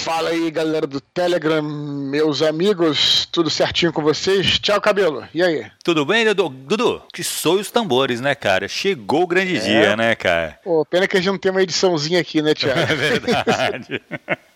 [0.00, 4.58] Fala aí, galera do Telegram, meus amigos, tudo certinho com vocês?
[4.58, 5.28] Tchau, cabelo.
[5.34, 5.66] E aí?
[5.84, 6.48] Tudo bem, Dudu?
[6.48, 8.66] Dudu, que soe os tambores, né, cara?
[8.66, 9.60] Chegou o grande é.
[9.60, 10.58] dia, né, cara?
[10.64, 12.80] Pô, pena que a gente não tem uma ediçãozinha aqui, né, Tiago?
[12.90, 14.02] É verdade.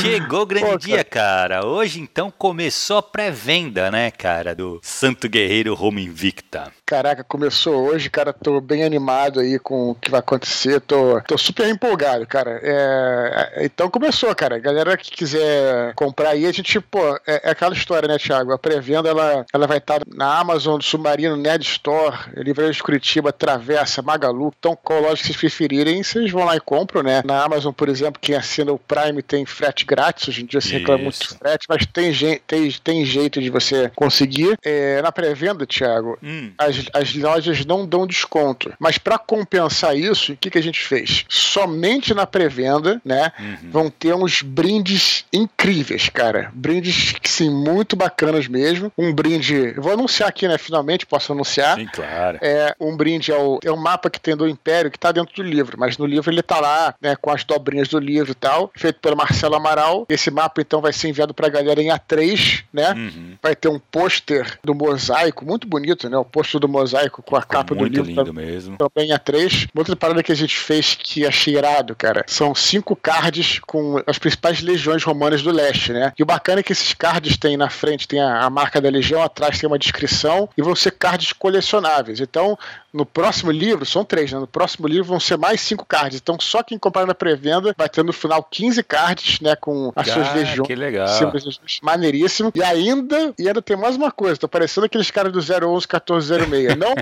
[0.00, 1.66] Chegou o grande Pô, dia, cara.
[1.66, 6.72] Hoje então começou a pré-venda, né, cara, do Santo Guerreiro Roma Invicta.
[6.84, 8.32] Caraca, começou hoje, cara.
[8.32, 10.80] Tô bem animado aí com o que vai acontecer.
[10.80, 12.60] Tô, tô super empolgado, cara.
[12.62, 14.60] É, é então começou, cara.
[14.60, 18.52] Galera que quiser comprar aí, a gente, pô, é, é aquela história, né, Thiago?
[18.52, 24.00] A pré-venda ela, ela vai estar na Amazon, Submarino, Nerd Store, Livraria de Curitiba, Travessa,
[24.00, 24.52] Magalu.
[24.56, 27.22] Então, qual loja que vocês preferirem, vocês vão lá e compram, né?
[27.24, 30.28] Na Amazon, por exemplo, quem assina o Prime tem frete grátis.
[30.28, 32.12] Hoje em dia se reclama muito de frete, mas tem,
[32.46, 34.56] tem, tem jeito de você conseguir.
[34.62, 36.52] É, na pré-venda, Thiago, hum.
[36.58, 38.72] as as, as lojas não dão desconto.
[38.78, 41.24] Mas para compensar isso, o que, que a gente fez?
[41.28, 43.32] Somente na pré-venda, né?
[43.38, 43.70] Uhum.
[43.70, 46.50] Vão ter uns brindes incríveis, cara.
[46.54, 48.92] Brindes, sim, muito bacanas mesmo.
[48.96, 50.58] Um brinde, eu vou anunciar aqui, né?
[50.58, 51.78] Finalmente posso anunciar.
[51.78, 52.38] Sim, claro.
[52.40, 55.34] É, um brinde é o, é o mapa que tem do Império, que tá dentro
[55.34, 57.16] do livro, mas no livro ele tá lá, né?
[57.16, 60.04] Com as dobrinhas do livro e tal, feito pelo Marcelo Amaral.
[60.08, 62.90] Esse mapa, então, vai ser enviado pra galera em A3, né?
[62.90, 63.36] Uhum.
[63.40, 66.18] Vai ter um pôster do mosaico, muito bonito, né?
[66.18, 68.04] O pôster do mosaico com a Ficou capa do livro.
[68.04, 68.76] Muito lindo mesmo.
[68.76, 69.68] Também a três.
[69.76, 74.18] Outra parada que a gente fez que achei irado, cara, são cinco cards com as
[74.18, 76.12] principais legiões romanas do leste, né?
[76.18, 78.90] E o bacana é que esses cards tem na frente, tem a, a marca da
[78.90, 82.18] legião, atrás tem uma descrição e vão ser cards colecionáveis.
[82.18, 82.58] Então,
[82.96, 84.38] no próximo livro, são três, né?
[84.38, 86.18] No próximo livro vão ser mais cinco cards.
[86.18, 89.54] Então, só quem comprar na pré-venda vai ter no final 15 cards, né?
[89.54, 90.66] Com as ah, suas legiões.
[90.66, 91.06] Que legal.
[91.82, 92.50] Maneiríssimo.
[92.54, 96.76] E ainda, e ainda tem mais uma coisa, tô parecendo aqueles caras do 011 1406,
[96.76, 96.94] não?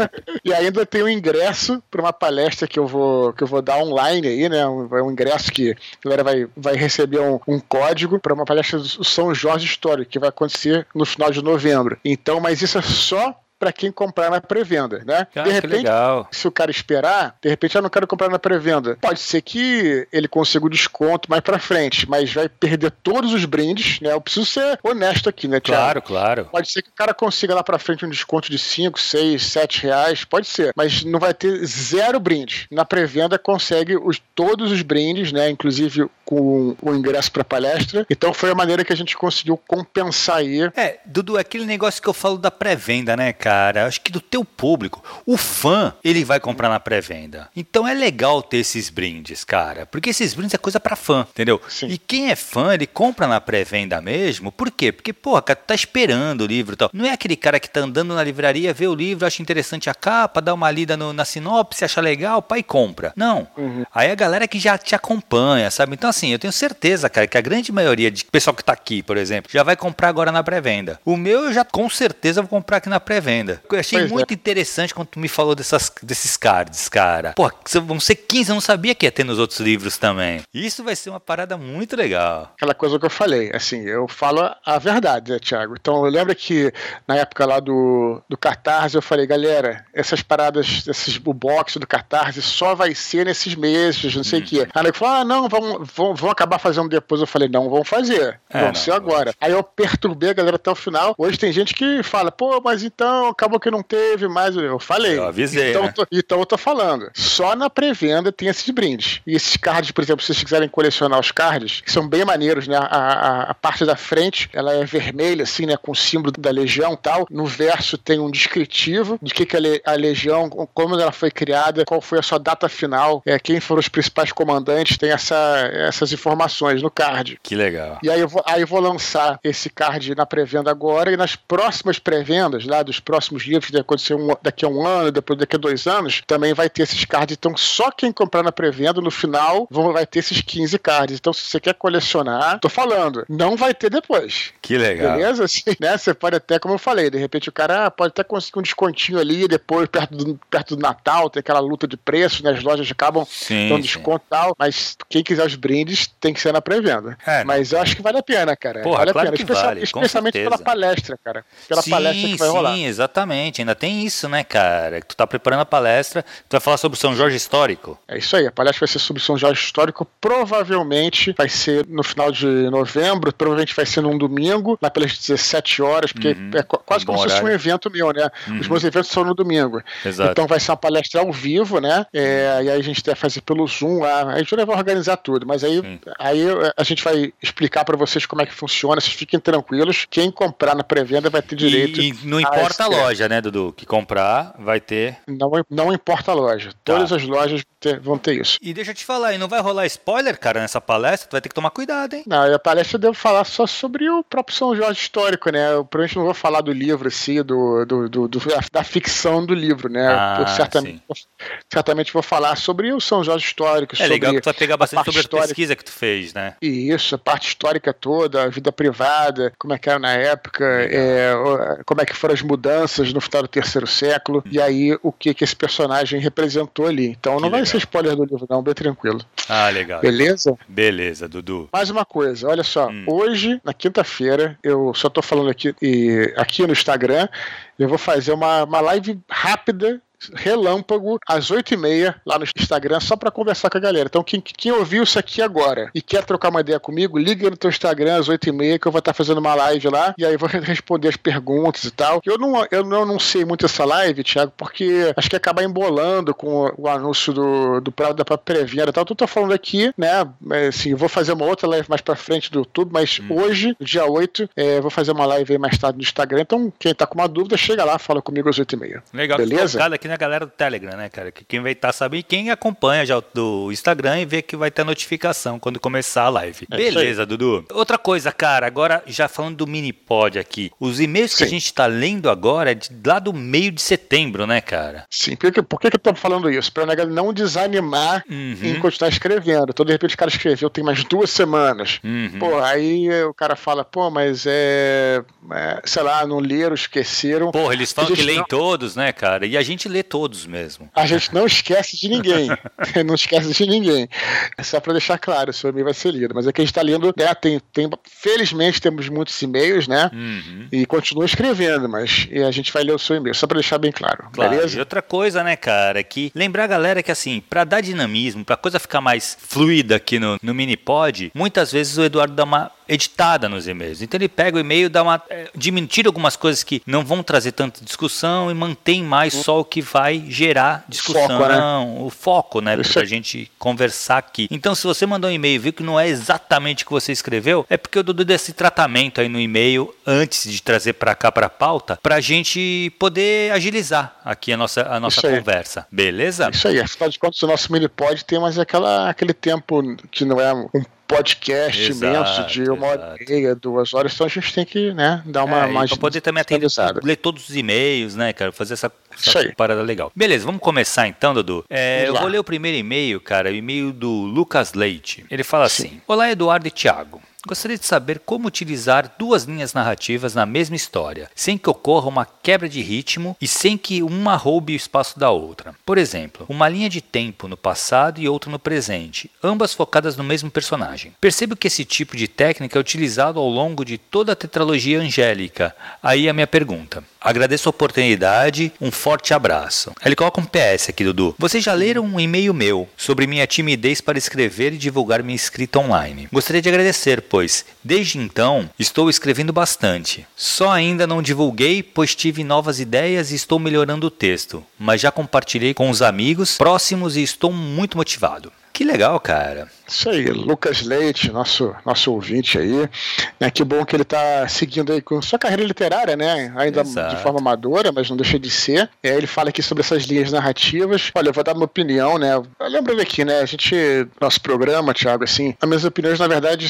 [0.42, 3.76] e ainda tem um ingresso para uma palestra que eu vou que eu vou dar
[3.76, 4.66] online aí, né?
[4.66, 8.78] Um, um ingresso que a galera vai, vai receber um, um código para uma palestra
[8.78, 11.98] do São Jorge Histórico, que vai acontecer no final de novembro.
[12.02, 15.24] Então, mas isso é só para quem comprar na pré-venda, né?
[15.36, 15.88] Ah, de repente,
[16.32, 18.98] se o cara esperar, de repente, eu não quero comprar na pré-venda.
[19.00, 23.44] Pode ser que ele consiga o desconto mais para frente, mas vai perder todos os
[23.44, 24.12] brindes, né?
[24.12, 25.80] Eu preciso ser honesto aqui, né, Thiago?
[25.80, 26.48] Claro, claro.
[26.50, 29.82] Pode ser que o cara consiga lá para frente um desconto de 5, 6, 7
[29.84, 32.66] reais, pode ser, mas não vai ter zero brinde.
[32.68, 35.48] Na pré-venda consegue os, todos os brindes, né?
[35.50, 38.04] Inclusive com o ingresso para palestra.
[38.10, 40.62] Então foi a maneira que a gente conseguiu compensar aí.
[40.74, 43.51] É, Dudu, aquele negócio que eu falo da pré-venda, né, cara?
[43.52, 45.04] Cara, acho que do teu público.
[45.26, 47.50] O fã, ele vai comprar na pré-venda.
[47.54, 51.60] Então é legal ter esses brindes, cara, porque esses brindes é coisa para fã, entendeu?
[51.68, 51.88] Sim.
[51.88, 54.50] E quem é fã, ele compra na pré-venda mesmo.
[54.50, 54.90] Por quê?
[54.90, 56.90] Porque, porra, cara, tu tá esperando o livro e tal.
[56.94, 59.94] Não é aquele cara que tá andando na livraria, vê o livro, acha interessante a
[59.94, 63.12] capa, dá uma lida no, na sinopse, acha legal, pai compra.
[63.14, 63.46] Não.
[63.56, 63.84] Uhum.
[63.94, 65.92] Aí a galera que já te acompanha, sabe?
[65.92, 69.02] Então, assim, eu tenho certeza, cara, que a grande maioria de pessoal que tá aqui,
[69.02, 70.98] por exemplo, já vai comprar agora na pré-venda.
[71.04, 73.62] O meu eu já com certeza vou comprar aqui na pré-venda venda.
[73.70, 74.14] Eu achei pois é.
[74.14, 74.34] muito é.
[74.34, 77.32] interessante quando tu me falou dessas, desses cards, cara.
[77.34, 77.50] Pô,
[77.82, 80.42] vão ser 15, eu não sabia que ia ter nos outros livros também.
[80.54, 82.52] Isso vai ser uma parada muito legal.
[82.54, 85.74] Aquela coisa que eu falei, assim, eu falo a verdade, né, Thiago?
[85.78, 86.72] Então, eu lembro que
[87.06, 91.86] na época lá do, do Catarse, eu falei, galera, essas paradas, esses, o box do
[91.86, 94.46] Catarse só vai ser nesses meses, não sei o hum.
[94.46, 94.68] quê.
[94.74, 97.20] Aí ele falou, ah, não, vamos, vamos, vamos acabar fazendo depois.
[97.20, 98.40] Eu falei, não, vamos fazer.
[98.50, 99.34] É, vamos ser agora.
[99.40, 101.14] Aí eu perturbei a galera até o final.
[101.16, 104.56] Hoje tem gente que fala, pô, mas então acabou que não teve mais.
[104.56, 105.18] Eu falei.
[105.18, 105.70] Eu avisei.
[105.70, 105.92] Então, né?
[105.92, 107.10] tô, então eu tô falando.
[107.14, 109.20] Só na pré-venda tem esses brindes.
[109.26, 112.66] E esses cards, por exemplo, se vocês quiserem colecionar os cards, que são bem maneiros,
[112.68, 112.76] né?
[112.76, 115.76] A, a, a parte da frente, ela é vermelha, assim, né?
[115.76, 117.26] Com o símbolo da legião tal.
[117.30, 122.00] No verso tem um descritivo de que, que a, legião, como ela foi criada, qual
[122.00, 126.82] foi a sua data final, é, quem foram os principais comandantes, tem essa, essas informações
[126.82, 127.38] no card.
[127.42, 127.98] Que legal.
[128.02, 131.36] E aí eu vou, aí eu vou lançar esse card na pré-venda agora e nas
[131.36, 135.54] próximas pré-vendas, lá dos próximos livros que acontecer um, daqui a um ano, depois daqui
[135.54, 137.36] a dois anos, também vai ter esses cards.
[137.38, 141.18] Então, só quem comprar na pré-venda, no final, vão, vai ter esses 15 cards.
[141.18, 144.54] Então, se você quer colecionar, tô falando, não vai ter depois.
[144.62, 145.16] Que legal.
[145.18, 145.44] Beleza?
[145.52, 145.98] Assim, né?
[145.98, 148.62] Você pode até, como eu falei, de repente o cara ah, pode até conseguir um
[148.62, 152.52] descontinho ali, depois, perto do, perto do Natal, tem aquela luta de preço, né?
[152.52, 156.40] As lojas acabam sim, dando desconto e tal, mas quem quiser os brindes tem que
[156.40, 157.18] ser na pré-venda.
[157.26, 158.80] É, mas eu acho que vale a pena, cara.
[158.80, 159.34] Porra, vale a pena.
[159.34, 161.44] Especial, vale, especialmente pela palestra, cara.
[161.68, 162.74] Pela sim, palestra que vai rolar.
[162.74, 163.60] Sim, exatamente.
[163.60, 165.00] Ainda tem isso, né, cara?
[165.00, 167.98] Tu tá preparando a palestra, tu vai falar sobre o São Jorge Histórico.
[168.08, 172.02] É isso aí, a palestra vai ser sobre São Jorge Histórico, provavelmente vai ser no
[172.02, 176.50] final de novembro, provavelmente vai ser num domingo, lá pelas 17 horas, porque uhum.
[176.54, 178.28] é quase como se fosse um evento meu, né?
[178.48, 178.60] Uhum.
[178.60, 179.82] Os meus eventos são no domingo.
[180.04, 180.30] Exato.
[180.30, 182.06] Então vai ser uma palestra ao vivo, né?
[182.12, 185.46] É, e aí a gente vai fazer pelo Zoom, a, a gente vai organizar tudo,
[185.46, 185.82] mas aí,
[186.18, 186.42] aí
[186.76, 190.74] a gente vai explicar para vocês como é que funciona, vocês fiquem tranquilos, quem comprar
[190.74, 192.00] na pré-venda vai ter direito.
[192.00, 193.72] E, e não importa loja, né, Dudu?
[193.76, 195.18] Que comprar vai ter.
[195.26, 196.70] Não, não importa a loja.
[196.70, 196.94] Tá.
[196.94, 198.58] Todas as lojas vão ter, vão ter isso.
[198.60, 201.28] E deixa eu te falar, e não vai rolar spoiler, cara, nessa palestra?
[201.28, 202.24] Tu vai ter que tomar cuidado, hein?
[202.26, 205.72] Não, a palestra eu devo falar só sobre o próprio São Jorge histórico, né?
[205.72, 208.42] Eu provavelmente não vou falar do livro, assim, do, do, do, do
[208.72, 210.06] da ficção do livro, né?
[210.08, 211.02] Ah, eu certamente,
[211.72, 213.94] certamente vou falar sobre o São Jorge histórico.
[213.98, 216.54] É legal que tu vai pegar bastante sobre a pesquisa que tu fez, né?
[216.60, 220.64] E isso, a parte histórica toda, a vida privada, como é que era na época,
[220.64, 221.32] é,
[221.84, 222.81] como é que foram as mudanças
[223.12, 224.50] no final do terceiro século, hum.
[224.50, 227.08] e aí o que, que esse personagem representou ali.
[227.08, 227.60] Então que não legal.
[227.60, 229.20] vai ser spoiler do livro, não, bem tranquilo.
[229.48, 230.00] Ah, legal.
[230.00, 230.56] Beleza?
[230.68, 231.68] Beleza, Dudu.
[231.72, 233.04] Mais uma coisa, olha só, hum.
[233.06, 237.28] hoje, na quinta-feira, eu só tô falando aqui, e, aqui no Instagram,
[237.78, 240.00] eu vou fazer uma, uma live rápida
[240.34, 244.06] relâmpago às 8h30 lá no Instagram só para conversar com a galera.
[244.06, 247.56] Então, quem, quem ouviu isso aqui agora e quer trocar uma ideia comigo, liga no
[247.56, 250.48] teu Instagram às 8h30 que eu vou estar fazendo uma live lá e aí vou
[250.62, 252.20] responder as perguntas e tal.
[252.24, 256.66] Eu não, eu não, sei muito essa live, Thiago, porque acho que acaba embolando com
[256.66, 259.02] o, o anúncio do, do prazo da pré-venda e tal.
[259.02, 260.26] Então, tô falando aqui, né?
[260.68, 263.34] Assim, vou fazer uma outra live mais pra frente do YouTube, mas hum.
[263.34, 266.40] hoje, dia 8, é, vou fazer uma live aí mais tarde no Instagram.
[266.42, 269.02] Então, quem tá com uma dúvida, chega lá, fala comigo às 8h30.
[269.12, 269.82] Legal, beleza?
[269.84, 271.32] aqui na galera do Telegram, né, cara?
[271.32, 274.70] Que quem vai estar tá sabendo, quem acompanha já do Instagram e vê que vai
[274.70, 276.66] ter notificação quando começar a live.
[276.70, 277.64] É Beleza, Dudu.
[277.72, 281.38] Outra coisa, cara, agora já falando do mini pod aqui, os e-mails Sim.
[281.38, 285.06] que a gente está lendo agora é de, lá do meio de setembro, né, cara?
[285.10, 286.70] Sim, por que, por que, que eu tô falando isso?
[286.70, 288.56] Pra não desanimar uhum.
[288.62, 289.70] em continuar escrevendo.
[289.70, 292.00] Então, de repente, o cara escreveu tem mais duas semanas.
[292.04, 292.38] Uhum.
[292.38, 295.22] Pô, aí o cara fala, pô, mas é,
[295.52, 297.50] é sei lá, não leram, esqueceram.
[297.50, 298.44] Porra, eles falam que leem não...
[298.44, 299.46] todos, né, cara?
[299.46, 300.90] E a gente lê todos mesmo.
[300.94, 302.48] A gente não esquece de ninguém.
[303.06, 304.08] não esquece de ninguém.
[304.56, 306.34] É só para deixar claro, o seu e-mail vai ser lido.
[306.34, 310.10] Mas é que a gente está lendo, né, tem, tem, felizmente temos muitos e-mails, né?
[310.12, 310.68] Uhum.
[310.72, 313.92] E continua escrevendo, mas a gente vai ler o seu e-mail, só para deixar bem
[313.92, 314.28] claro.
[314.32, 314.50] claro.
[314.50, 314.76] Beleza?
[314.76, 318.44] E outra coisa, né, cara, é que lembrar a galera que assim, para dar dinamismo,
[318.44, 322.70] para coisa ficar mais fluida aqui no, no Minipod, muitas vezes o Eduardo dá uma
[322.88, 324.02] editada nos e-mails.
[324.02, 327.52] Então ele pega o e-mail, dá uma é, diminuir algumas coisas que não vão trazer
[327.52, 331.78] tanta discussão e mantém mais só o que vai gerar discussão, foco, né?
[331.98, 334.48] o foco, né, para a gente conversar aqui.
[334.50, 337.12] Então se você mandou um e-mail e viu que não é exatamente o que você
[337.12, 341.30] escreveu, é porque eu dou desse tratamento aí no e-mail antes de trazer para cá
[341.32, 345.86] para pauta, para a gente poder agilizar aqui a nossa a nossa conversa.
[345.90, 346.50] Beleza?
[346.52, 346.80] Isso aí.
[346.80, 350.52] Afinal de contas, o nosso mini pode ter mais aquela aquele tempo que não é
[350.52, 350.68] um
[351.16, 353.04] podcast exato, imenso de uma exato.
[353.04, 355.90] hora e meia, duas horas, então a gente tem que né, dar uma é, mais.
[355.90, 356.68] Pra poder também atender,
[357.02, 358.52] ler todos os e-mails, né, cara?
[358.52, 360.12] Fazer essa, essa parada legal.
[360.14, 361.64] Beleza, vamos começar então, Dudu.
[361.68, 365.24] É, eu vou ler o primeiro e-mail, cara, o e-mail do Lucas Leite.
[365.30, 365.86] Ele fala Sim.
[365.86, 367.20] assim: Olá, Eduardo e Thiago.
[367.44, 372.24] Gostaria de saber como utilizar duas linhas narrativas na mesma história, sem que ocorra uma
[372.24, 375.74] quebra de ritmo e sem que uma roube o espaço da outra.
[375.84, 380.22] Por exemplo, uma linha de tempo no passado e outra no presente, ambas focadas no
[380.22, 381.14] mesmo personagem.
[381.20, 385.74] Percebo que esse tipo de técnica é utilizado ao longo de toda a tetralogia angélica.
[386.00, 387.02] Aí a minha pergunta.
[387.20, 389.90] Agradeço a oportunidade, um forte abraço.
[390.04, 391.34] Ele coloca um PS aqui, Dudu.
[391.36, 395.80] Vocês já leram um e-mail meu sobre minha timidez para escrever e divulgar minha escrita
[395.80, 396.28] online.
[396.32, 400.24] Gostaria de agradecer, pois desde então estou escrevendo bastante.
[400.36, 405.10] Só ainda não divulguei, pois tive novas ideias e estou melhorando o texto, mas já
[405.10, 408.52] compartilhei com os amigos próximos e estou muito motivado.
[408.72, 409.68] Que legal, cara.
[409.92, 412.88] Isso aí, Lucas Leite, nosso, nosso ouvinte aí.
[413.38, 416.50] Né, que bom que ele está seguindo aí com sua carreira literária, né?
[416.56, 417.14] Ainda Exato.
[417.14, 418.88] de forma amadora, mas não deixa de ser.
[419.02, 421.10] É, ele fala aqui sobre essas linhas narrativas.
[421.14, 422.30] Olha, eu vou dar uma opinião, né?
[422.58, 423.40] Lembrando aqui, né?
[423.40, 423.76] A gente,
[424.18, 426.66] nosso programa, Thiago, assim, as minhas opiniões, na verdade,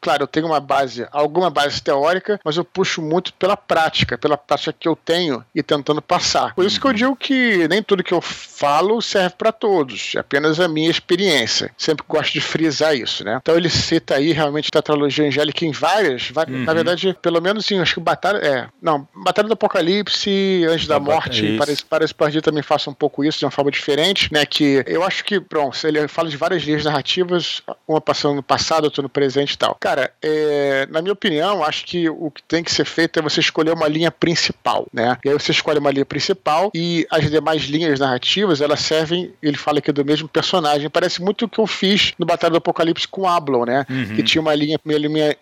[0.00, 4.38] claro, eu tenho uma base, alguma base teórica, mas eu puxo muito pela prática, pela
[4.38, 6.54] prática que eu tenho e tentando passar.
[6.54, 6.96] Por isso que eu uhum.
[6.96, 11.70] digo que nem tudo que eu falo serve para todos, é apenas a minha experiência.
[11.76, 13.38] Sempre gosto de frisar isso, né?
[13.40, 16.64] Então ele cita aí realmente a tetralogia angélica em várias, uhum.
[16.64, 20.94] na verdade, pelo menos em, acho que Batalha, é, não, Batalha do Apocalipse, Anjos da,
[20.94, 24.44] da Morte, parece, parece Partir também faça um pouco isso de uma forma diferente, né?
[24.46, 28.84] Que eu acho que, pronto, ele fala de várias linhas narrativas, uma passando no passado,
[28.84, 29.76] outra no presente e tal.
[29.80, 33.40] Cara, é, na minha opinião, acho que o que tem que ser feito é você
[33.40, 35.16] escolher uma linha principal, né?
[35.24, 39.56] E aí você escolhe uma linha principal e as demais linhas narrativas, elas servem, ele
[39.56, 40.90] fala aqui do mesmo personagem.
[40.90, 43.86] Parece muito o que eu fiz no Batalha do Apocalipse com Ablon, né?
[43.88, 44.16] Uhum.
[44.16, 44.78] Que tinha uma linha,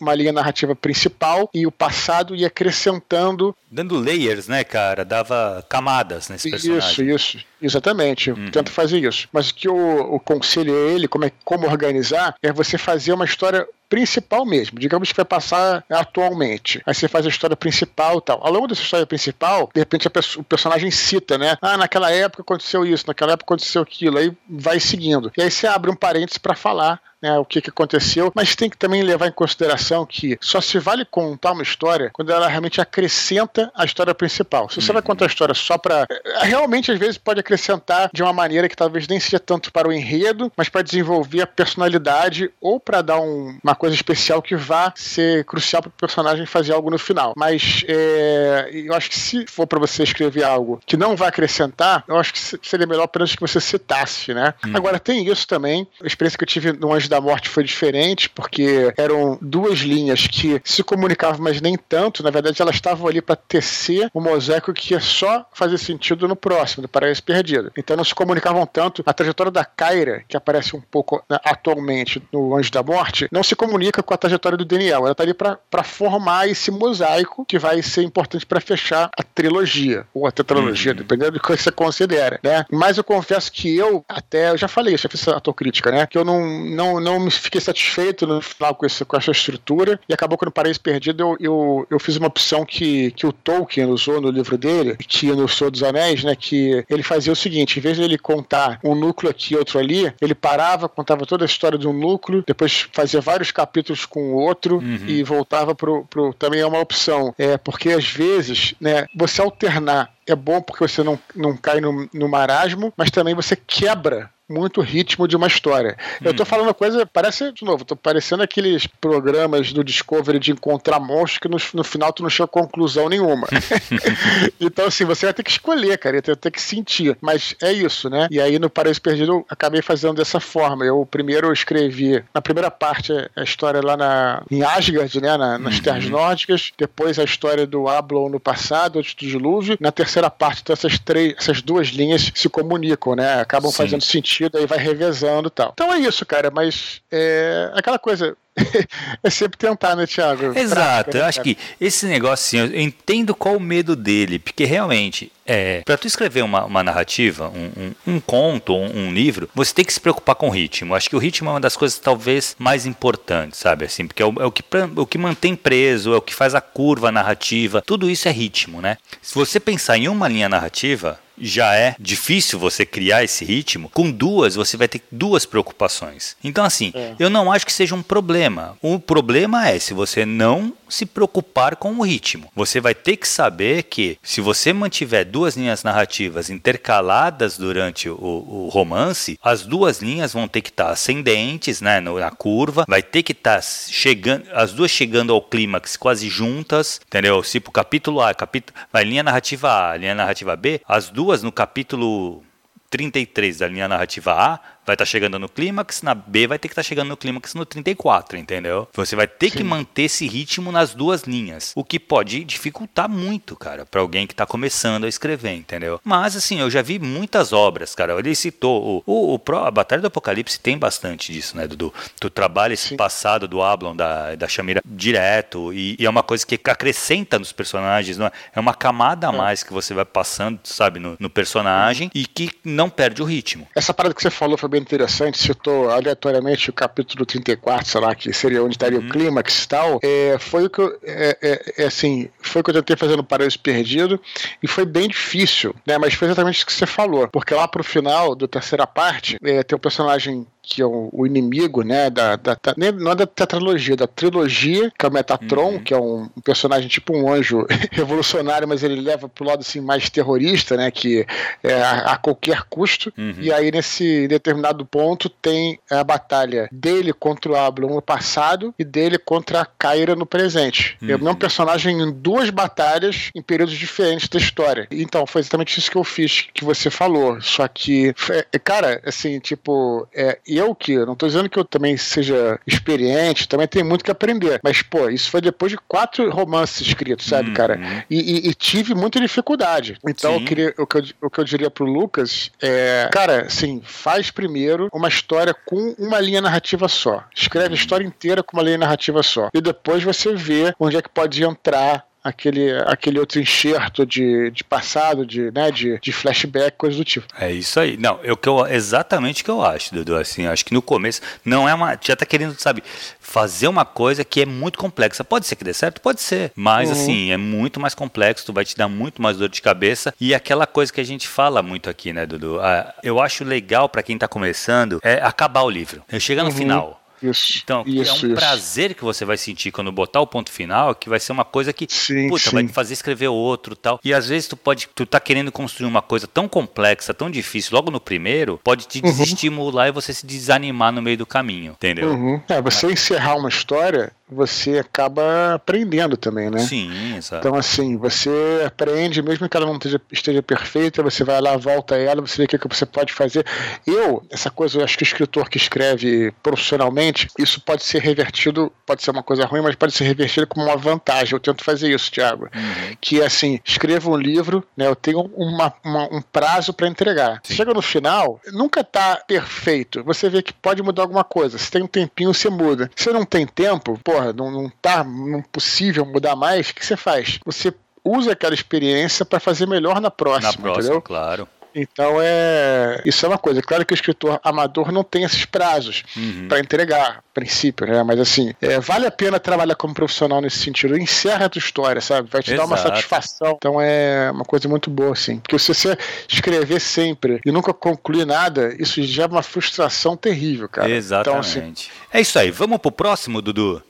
[0.00, 3.54] uma linha narrativa principal e o passado ia acrescentando.
[3.75, 5.04] Dando layers, né, cara?
[5.04, 7.09] Dava camadas nesse personagem.
[7.09, 7.47] Isso, isso.
[7.61, 8.31] Exatamente.
[8.31, 8.49] Uhum.
[8.49, 9.28] Tenta fazer isso.
[9.33, 13.12] Mas o que eu, eu conselho a ele, como, é, como organizar, é você fazer
[13.12, 16.83] uma história principal mesmo, digamos que vai passar atualmente.
[16.87, 18.40] Aí você faz a história principal e tal.
[18.45, 21.57] Ao longo dessa história principal, de repente o personagem cita, né?
[21.61, 25.31] Ah, naquela época aconteceu isso, naquela época aconteceu aquilo, aí vai seguindo.
[25.37, 28.69] E aí você abre um parênteses para falar né, o que, que aconteceu, mas tem
[28.69, 32.83] que também levar em consideração que só se vale contar uma história quando ela realmente
[32.83, 34.69] acrescenta a história principal.
[34.69, 34.95] Se você uhum.
[34.95, 36.07] vai contar a história só para.
[36.11, 39.88] Eh, realmente, às vezes, pode acrescentar de uma maneira que talvez nem seja tanto para
[39.88, 44.54] o enredo, mas para desenvolver a personalidade ou para dar um, uma coisa especial que
[44.54, 47.33] vá ser crucial para o personagem fazer algo no final.
[47.37, 52.04] Mas é, eu acho que se for para você escrever algo que não vai acrescentar,
[52.07, 54.52] eu acho que seria melhor apenas que você citasse, né?
[54.66, 54.76] Uhum.
[54.76, 55.87] Agora, tem isso também.
[56.02, 60.26] A experiência que eu tive no Anjo da Morte foi diferente, porque eram duas linhas
[60.26, 62.23] que se comunicavam, mas nem tanto.
[62.23, 66.35] Na verdade, elas estavam ali para tecer um mosaico que ia só fazer sentido no
[66.35, 67.71] próximo, do Paraíso Perdido.
[67.76, 69.02] Então não se comunicavam tanto.
[69.06, 73.42] A trajetória da Kyra, que aparece um pouco né, atualmente no Anjo da Morte, não
[73.42, 75.00] se comunica com a trajetória do Daniel.
[75.00, 80.06] Ela está ali para formar esse mosaico que vai ser importante para fechar a trilogia,
[80.12, 80.99] ou a tetralogia, uhum.
[80.99, 82.40] dependendo do que você considera.
[82.42, 82.64] Né?
[82.71, 86.06] Mas eu confesso que eu, até, eu já falei, já fiz autocrítica, né?
[86.06, 90.00] Que eu não, não, não me fiquei satisfeito no final com, esse, com essa estrutura
[90.08, 93.32] e acabou que no Paraíso Perdido eu, eu, eu fiz uma opção que, que o
[93.32, 97.37] Tolkien usou no livro dele, que no Senhor dos Anéis, né, que ele fazia o
[97.37, 101.26] seguinte, em vez de ele contar um núcleo aqui e outro ali, ele parava, contava
[101.26, 105.06] toda a história de um núcleo, depois fazia vários capítulos com o outro uhum.
[105.06, 106.32] e voltava pro, pro...
[106.34, 111.02] Também é uma opção, é porque às vezes, né, você alternar é bom porque você
[111.02, 115.96] não, não cai no, no marasmo, mas também você quebra muito ritmo de uma história.
[116.20, 116.26] Hum.
[116.26, 116.46] Eu tô hum.
[116.46, 121.38] falando uma coisa, parece, de novo, tô parecendo aqueles programas do Discovery de encontrar monstros
[121.38, 123.46] que no, no final tu não chega a conclusão nenhuma.
[124.60, 127.16] então, assim, você vai ter que escolher, cara, vai ter que sentir.
[127.20, 128.28] Mas é isso, né?
[128.30, 130.84] E aí no Paraíso Perdido eu acabei fazendo dessa forma.
[130.84, 135.36] Eu primeiro escrevi, na primeira parte, a história lá na, em Asgard, né?
[135.36, 135.82] Na, nas uhum.
[135.82, 136.72] terras nórdicas.
[136.76, 139.76] Depois a história do Ablon no passado, antes do dilúvio.
[139.80, 143.40] Na terceira parte, então essas, três, essas duas linhas se comunicam, né?
[143.40, 143.76] Acabam Sim.
[143.76, 145.70] fazendo sentido sentido, aí vai revezando e tal.
[145.72, 148.36] Então é isso, cara, mas é aquela coisa,
[149.22, 150.56] é sempre tentar, né, Thiago?
[150.56, 154.38] Exato, Prática, eu né, acho que esse negócio, assim, eu entendo qual o medo dele,
[154.38, 159.12] porque realmente, é, para tu escrever uma, uma narrativa, um, um, um conto, um, um,
[159.12, 160.94] livro, você tem que se preocupar com o ritmo.
[160.94, 164.26] Acho que o ritmo é uma das coisas talvez mais importantes, sabe, assim, porque é
[164.26, 164.62] o, é o, que,
[164.96, 168.80] o que mantém preso, é o que faz a curva narrativa, tudo isso é ritmo,
[168.80, 168.96] né?
[169.20, 174.10] Se você pensar em uma linha narrativa, já é difícil você criar esse ritmo, com
[174.10, 176.36] duas você vai ter duas preocupações.
[176.42, 177.14] Então, assim, é.
[177.18, 178.76] eu não acho que seja um problema.
[178.80, 182.50] O problema é se você não se preocupar com o ritmo.
[182.54, 188.14] Você vai ter que saber que se você mantiver duas linhas narrativas intercaladas durante o,
[188.14, 193.02] o romance, as duas linhas vão ter que estar tá ascendentes, né, na curva, vai
[193.02, 197.42] ter que estar tá chegando, as duas chegando ao clímax quase juntas, entendeu?
[197.42, 202.42] Tipo capítulo A, capítulo, vai linha narrativa A, linha narrativa B, as duas no capítulo
[202.90, 206.68] 33 da linha narrativa A vai estar tá chegando no clímax, na B vai ter
[206.68, 208.88] que estar tá chegando no clímax no 34, entendeu?
[208.92, 209.58] Você vai ter Sim.
[209.58, 214.26] que manter esse ritmo nas duas linhas, o que pode dificultar muito, cara, para alguém
[214.26, 216.00] que está começando a escrever, entendeu?
[216.04, 218.18] Mas assim, eu já vi muitas obras, cara.
[218.18, 221.92] Ele citou o, o, o a Batalha do Apocalipse tem bastante disso, né, Dudu?
[222.18, 222.96] Tu trabalha esse Sim.
[222.96, 227.52] passado do Ablon, da, da Shamira direto e, e, é uma coisa que acrescenta nos
[227.52, 228.32] personagens, não é?
[228.54, 229.36] é uma camada a é.
[229.36, 233.68] mais que você vai passando, sabe, no, no personagem e que não perde o ritmo.
[233.74, 238.12] Essa parada que você falou foi bem interessante, citou aleatoriamente o capítulo 34, sei lá,
[238.12, 239.07] que seria onde estaria uhum.
[239.07, 242.64] o clímax e tal, é, foi o que eu, é, é, é, assim, foi o
[242.64, 244.21] que eu tentei fazer no Paraíso Perdido,
[244.61, 247.85] e foi bem difícil, né, mas foi exatamente o que você falou, porque lá pro
[247.85, 252.37] final da terceira parte, é, tem um personagem que é o, o inimigo, né, da,
[252.37, 255.78] da, da, não é da tetralogia, da trilogia, que é o Metatron, uhum.
[255.83, 259.80] que é um, um, personagem tipo um anjo revolucionário, mas ele leva pro lado assim
[259.80, 261.26] mais terrorista, né, que
[261.62, 263.12] é a, a qualquer custo.
[263.16, 263.35] Uhum.
[263.38, 268.85] E aí nesse determinado ponto tem a batalha dele contra o Ablon no passado e
[268.85, 270.97] dele contra a Kyra no presente.
[271.02, 271.11] Uhum.
[271.11, 274.87] É o mesmo personagem em duas batalhas em períodos diferentes da história.
[274.90, 277.40] Então, foi exatamente isso que eu fiz, que você falou.
[277.40, 278.14] Só que,
[278.52, 283.49] é, cara, assim, tipo, é, eu que, não tô dizendo que eu também seja experiente,
[283.49, 284.61] também tenho muito que aprender.
[284.62, 287.54] Mas, pô, isso foi depois de quatro romances escritos, sabe, uhum.
[287.54, 288.04] cara?
[288.11, 289.99] E, e, e, tive muita dificuldade.
[290.06, 293.80] Então, eu queria, o, que eu, o que eu diria pro Lucas é, cara, assim,
[293.84, 297.25] faz primeiro uma história com uma linha narrativa só.
[297.34, 297.75] Escreve a uhum.
[297.75, 299.49] história inteira com uma linha narrativa só.
[299.54, 304.64] E depois você vê onde é que pode entrar aquele, aquele outro enxerto de, de
[304.64, 307.26] passado, de, né, de, de flashback, coisa do tipo.
[307.38, 307.99] É isso aí.
[307.99, 310.16] Não, eu, que eu, exatamente o que eu acho, Dudu.
[310.16, 311.99] Assim, acho que no começo não é uma.
[312.00, 312.83] Já tá querendo, sabe,
[313.21, 315.23] fazer uma coisa que é muito complexa.
[315.23, 316.00] Pode ser que dê certo?
[316.00, 316.50] Pode ser.
[316.57, 316.95] Mas, uhum.
[316.95, 320.14] assim, é muito mais complexo, tu vai te dar muito mais dor de cabeça.
[320.19, 322.59] E aquela coisa que a gente fala muito aqui, né, Dudu?
[322.61, 326.02] Ah, eu acho legal para quem tá começando é acabar o livro.
[326.19, 326.57] Chega no uhum.
[326.57, 328.35] final isso, então, isso, é um isso.
[328.35, 331.73] prazer que você vai sentir quando botar o ponto final, que vai ser uma coisa
[331.73, 332.54] que, sim, puta, sim.
[332.54, 334.00] vai te fazer escrever outro tal.
[334.04, 337.71] E às vezes tu pode, tu tá querendo construir uma coisa tão complexa, tão difícil,
[337.75, 339.04] logo no primeiro, pode te uhum.
[339.04, 342.11] desestimular e você se desanimar no meio do caminho, entendeu?
[342.11, 342.40] Uhum.
[342.49, 346.58] É, você encerrar uma história você acaba aprendendo também, né?
[346.58, 347.46] Sim, exato.
[347.46, 348.30] Então, assim, você
[348.66, 352.44] aprende, mesmo que ela não esteja, esteja perfeita, você vai lá, volta ela, você vê
[352.44, 353.46] o que, que você pode fazer.
[353.86, 358.72] Eu, essa coisa, eu acho que o escritor que escreve profissionalmente, isso pode ser revertido,
[358.84, 361.34] pode ser uma coisa ruim, mas pode ser revertido como uma vantagem.
[361.34, 362.44] Eu tento fazer isso, Thiago.
[362.54, 362.96] Uhum.
[363.00, 364.86] Que é assim, escrevo um livro, né?
[364.86, 367.40] Eu tenho uma, uma, um prazo para entregar.
[367.44, 367.54] Sim.
[367.54, 370.02] Chega no final, nunca tá perfeito.
[370.04, 371.58] Você vê que pode mudar alguma coisa.
[371.58, 372.90] Se tem um tempinho, você muda.
[372.96, 376.85] Se não tem tempo, pô, porra, não, não tá não possível mudar mais, o que
[376.85, 377.38] você faz?
[377.45, 381.02] Você usa aquela experiência para fazer melhor na próxima, na próxima, entendeu?
[381.02, 381.49] claro.
[381.76, 383.61] Então é isso é uma coisa.
[383.61, 386.47] Claro que o escritor amador não tem esses prazos uhum.
[386.49, 388.00] para entregar, a princípio, né?
[388.04, 390.97] Mas assim, é, vale a pena trabalhar como profissional nesse sentido.
[390.97, 392.28] Encerra a tua história, sabe?
[392.31, 392.69] Vai te Exato.
[392.69, 393.54] dar uma satisfação.
[393.57, 395.38] Então é uma coisa muito boa, assim.
[395.38, 400.88] Porque se você escrever sempre e nunca concluir nada, isso gera uma frustração terrível, cara.
[400.88, 401.59] Exatamente.
[401.59, 402.52] Então, assim, é isso aí.
[402.52, 403.83] Vamos pro próximo, Dudu.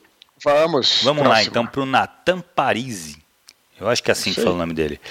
[0.45, 1.01] Vamos.
[1.01, 1.29] Vamos próximo.
[1.29, 3.17] lá então para o Natan Parisi.
[3.81, 5.01] Eu acho que é assim que fala o nome dele.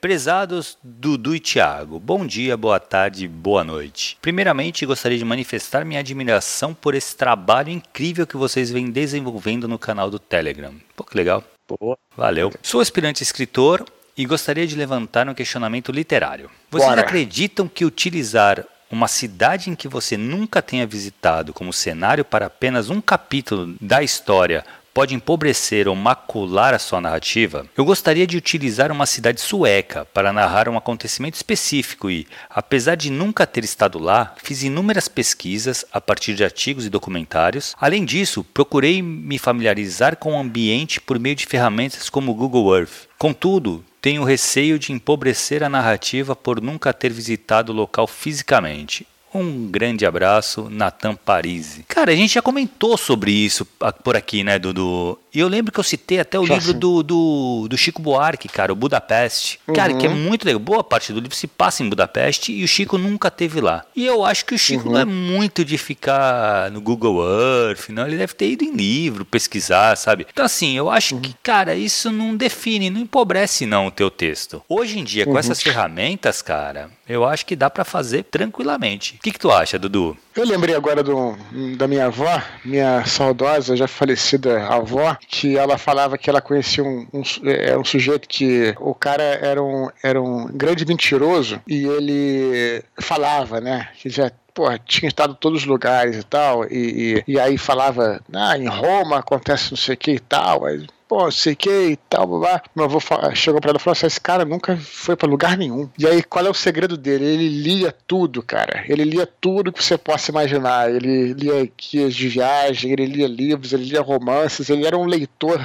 [0.00, 4.18] Prezados Dudu e Tiago, bom dia, boa tarde, boa noite.
[4.20, 9.78] Primeiramente, gostaria de manifestar minha admiração por esse trabalho incrível que vocês vêm desenvolvendo no
[9.78, 10.74] canal do Telegram.
[10.96, 11.44] Pô, que legal.
[11.68, 11.96] Boa.
[12.16, 12.52] Valeu.
[12.60, 16.50] Sou aspirante escritor e gostaria de levantar um questionamento literário.
[16.68, 17.02] Vocês Bora.
[17.02, 22.90] acreditam que utilizar uma cidade em que você nunca tenha visitado como cenário para apenas
[22.90, 28.90] um capítulo da história pode empobrecer ou macular a sua narrativa, eu gostaria de utilizar
[28.90, 34.34] uma cidade sueca para narrar um acontecimento específico e, apesar de nunca ter estado lá,
[34.42, 37.74] fiz inúmeras pesquisas a partir de artigos e documentários.
[37.80, 42.76] Além disso, procurei me familiarizar com o ambiente por meio de ferramentas como o Google
[42.76, 43.08] Earth.
[43.18, 49.06] Contudo, tenho receio de empobrecer a narrativa por nunca ter visitado o local fisicamente.
[49.32, 51.84] Um grande abraço, Natan Parisi.
[51.86, 53.64] Cara, a gente já comentou sobre isso
[54.02, 55.16] por aqui, né, Dudu?
[55.32, 58.72] E eu lembro que eu citei até o livro do, do, do, Chico Buarque, cara,
[58.72, 59.60] o Budapeste.
[59.66, 59.74] Uhum.
[59.74, 60.16] Cara, que é uhum.
[60.16, 60.60] muito legal.
[60.60, 63.84] Boa parte do livro se passa em Budapeste e o Chico nunca teve lá.
[63.94, 64.94] E eu acho que o Chico uhum.
[64.94, 68.06] não é muito de ficar no Google Earth, não.
[68.06, 70.26] Ele deve ter ido em livro, pesquisar, sabe?
[70.30, 71.20] Então, assim, eu acho uhum.
[71.20, 74.62] que, cara, isso não define, não empobrece, não, o teu texto.
[74.68, 75.38] Hoje em dia, com uhum.
[75.38, 79.16] essas ferramentas, cara, eu acho que dá para fazer tranquilamente.
[79.16, 80.16] O que, que tu acha, Dudu?
[80.34, 81.36] Eu lembrei agora do,
[81.76, 87.06] da minha avó, minha saudosa, já falecida avó, que ela falava que ela conhecia um,
[87.12, 92.82] um, é, um sujeito que o cara era um, era um grande mentiroso e ele
[93.00, 97.34] falava, né, que já porra, tinha estado em todos os lugares e tal, e, e,
[97.34, 100.66] e aí falava, ah, em Roma acontece não sei o que e tal,
[101.10, 103.00] pô, sei que e tal, blá, Meu avô
[103.34, 105.90] chegou pra ela e falou assim: esse cara nunca foi pra lugar nenhum.
[105.98, 107.24] E aí, qual é o segredo dele?
[107.24, 108.84] Ele lia tudo, cara.
[108.88, 110.88] Ele lia tudo que você possa imaginar.
[110.88, 115.60] Ele lia guias de viagem, ele lia livros, ele lia romances, ele era um leitor,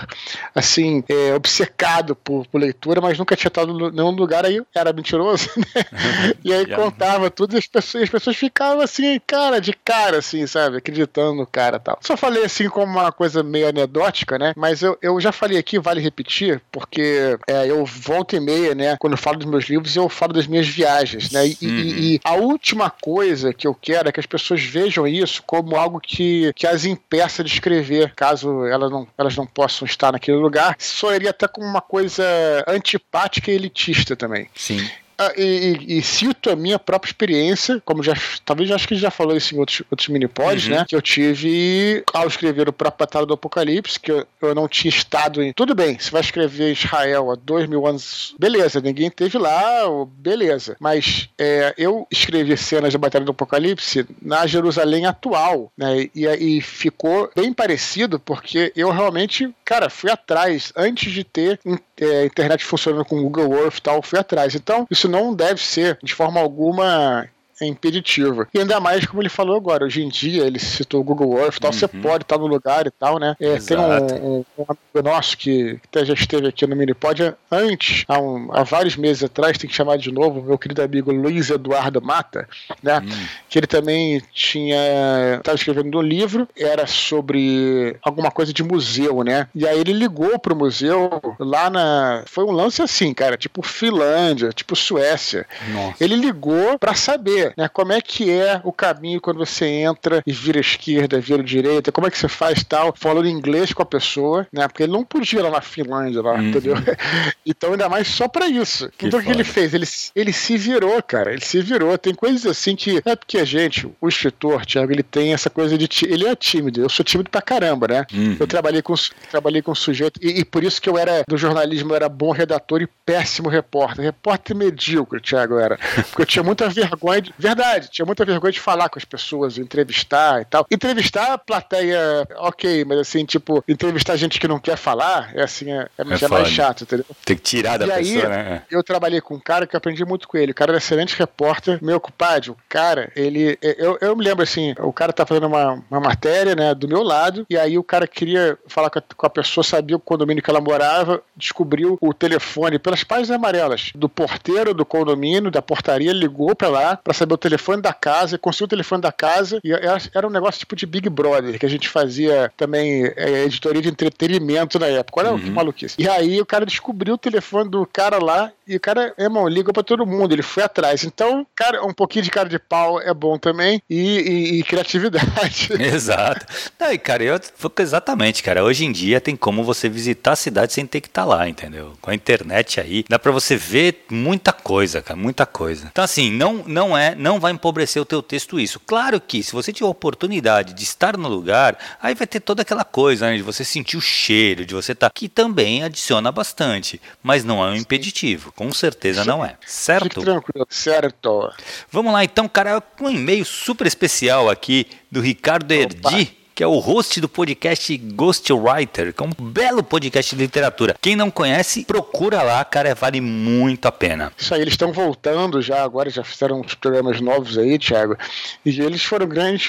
[0.56, 4.92] assim, é, obcecado por, por, leitura, mas nunca tinha estado em nenhum lugar, aí era
[4.92, 5.86] mentiroso, né?
[6.44, 10.48] e aí contava tudo e as pessoas, as pessoas ficavam assim, cara, de cara, assim,
[10.48, 10.78] sabe?
[10.78, 12.00] Acreditando no cara tal.
[12.02, 14.54] Só falei assim como uma coisa meio anedótica, né?
[14.56, 18.96] Mas eu, eu já falei aqui, vale repetir, porque é, eu volto e meia, né?
[18.98, 21.48] Quando eu falo dos meus livros, eu falo das minhas viagens, né?
[21.48, 21.80] E, uhum.
[21.80, 25.76] e, e, a última coisa que eu quero é que as pessoas vejam isso como
[25.76, 30.38] algo que, que as impeça de escrever, caso elas não, elas não possam estar naquele
[30.38, 30.76] lugar.
[30.80, 32.24] Soaria até como uma coisa
[32.68, 34.48] antipática e elitista também.
[34.56, 34.88] Sim.
[35.18, 39.10] Ah, e, e, e, cito a minha própria experiência, como já talvez acho que já
[39.10, 40.76] falou isso em outros, outros mini-pods, uhum.
[40.76, 40.86] né?
[40.88, 44.90] Que eu tive ao escrever o próprio Batalha do Apocalipse, que eu, eu não tinha
[44.90, 45.54] estado em.
[45.54, 49.84] Tudo bem, você vai escrever Israel há dois mil anos, beleza, ninguém teve lá,
[50.18, 50.76] beleza.
[50.80, 56.10] Mas é, eu escrevi cenas da Batalha do Apocalipse na Jerusalém atual, né?
[56.14, 61.60] E, e ficou bem parecido, porque eu realmente, cara, fui atrás, antes de ter
[62.00, 64.54] é, internet funcionando com Google Earth e tal, fui atrás.
[64.54, 67.28] Então, isso não deve ser, de forma alguma,
[67.62, 68.48] é impeditivo.
[68.54, 71.58] E ainda mais, como ele falou agora, hoje em dia, ele citou o Google Earth
[71.58, 71.78] e tal, uhum.
[71.78, 73.36] você pode estar no lugar e tal, né?
[73.40, 78.04] É, tem um, um, um, amigo nosso que até já esteve aqui no Minipod antes,
[78.08, 81.50] há, um, há, vários meses atrás, tem que chamar de novo, meu querido amigo Luiz
[81.50, 82.48] Eduardo Mata,
[82.84, 83.00] né?
[83.00, 83.28] Uhum.
[83.50, 85.38] Que ele também tinha.
[85.38, 89.48] estava escrevendo um livro, era sobre alguma coisa de museu, né?
[89.56, 92.24] E aí ele ligou pro museu lá na.
[92.26, 95.46] Foi um lance assim, cara, tipo Finlândia, tipo Suécia.
[95.70, 96.04] Nossa.
[96.04, 97.68] Ele ligou para saber né?
[97.68, 102.08] Como é que é o caminho quando você entra e vira esquerda, vira direita, como
[102.08, 104.68] é que você faz tal, falando inglês com a pessoa, né?
[104.68, 106.50] Porque ele não podia ir lá na Finlândia, lá, uhum.
[106.50, 106.76] entendeu?
[107.46, 108.90] então, ainda mais só pra isso.
[108.98, 109.74] Que então, o que ele fez?
[109.74, 111.98] Ele, ele se virou, cara, ele se virou.
[111.98, 113.02] Tem coisas assim que.
[113.06, 115.88] É porque a gente, o escritor, Thiago, ele tem essa coisa de.
[116.06, 118.06] Ele é tímido, eu sou tímido pra caramba, né?
[118.14, 118.38] Uhum.
[118.40, 118.94] Eu trabalhei com,
[119.30, 122.32] trabalhei com sujeito, e, e, por isso que eu era, do jornalismo, eu era bom
[122.32, 124.06] redator e péssimo repórter.
[124.06, 125.78] Repórter medíocre, Thiago, era.
[126.10, 129.58] Porque eu tinha muita vergonha de, Verdade, tinha muita vergonha de falar com as pessoas,
[129.58, 130.66] entrevistar e tal.
[130.72, 135.72] Entrevistar a plateia, ok, mas assim, tipo, entrevistar gente que não quer falar, é assim,
[135.72, 137.06] é, é, é, é mais chato, entendeu?
[137.24, 138.62] Tem que tirar da e pessoa, aí, né?
[138.70, 140.52] Eu trabalhei com um cara que eu aprendi muito com ele.
[140.52, 142.54] O cara era excelente repórter, meu ocupado.
[142.54, 143.58] O cara, ele.
[143.62, 147.04] Eu, eu me lembro assim, o cara tá fazendo uma, uma matéria, né, do meu
[147.04, 150.44] lado, e aí o cara queria falar com a, com a pessoa, sabia o condomínio
[150.44, 156.14] que ela morava, descobriu o telefone pelas páginas amarelas do porteiro do condomínio, da portaria,
[156.14, 159.72] ligou pra lá pra saber o telefone da casa, conseguiu o telefone da casa, e
[160.14, 163.90] era um negócio tipo de Big Brother, que a gente fazia também é, editoria de
[163.90, 165.22] entretenimento na época.
[165.22, 165.40] Olha uhum.
[165.40, 165.96] que maluquice.
[165.98, 169.74] E aí o cara descobriu o telefone do cara lá, e o cara, irmão, ligou
[169.74, 171.04] pra todo mundo, ele foi atrás.
[171.04, 175.70] Então, cara, um pouquinho de cara de pau é bom também, e, e, e criatividade.
[175.80, 176.46] Exato.
[176.80, 177.40] Não, e cara, eu,
[177.80, 178.64] exatamente, cara.
[178.64, 181.48] Hoje em dia tem como você visitar a cidade sem ter que estar tá lá,
[181.48, 181.94] entendeu?
[182.02, 185.88] Com a internet aí, dá pra você ver muita coisa, cara, muita coisa.
[185.92, 188.80] Então, assim, não, não é, não vai empobrecer o teu texto isso.
[188.80, 192.62] Claro que se você tiver a oportunidade de estar no lugar, aí vai ter toda
[192.62, 196.32] aquela coisa, né, de você sentir o cheiro, de você estar, tá, que também adiciona
[196.32, 199.58] bastante, mas não é um impeditivo, com certeza não é.
[199.66, 200.04] Certo?
[200.04, 201.52] Fique tranquilo, certo.
[201.92, 206.80] Vamos lá então, cara, um e-mail super especial aqui do Ricardo Erdi que é o
[206.80, 210.96] host do podcast Ghostwriter, que é um belo podcast de literatura.
[211.02, 214.32] Quem não conhece, procura lá, cara, vale muito a pena.
[214.38, 218.18] Isso aí, eles estão voltando já agora, já fizeram uns programas novos aí, Thiago.
[218.66, 219.68] E eles foram grandes.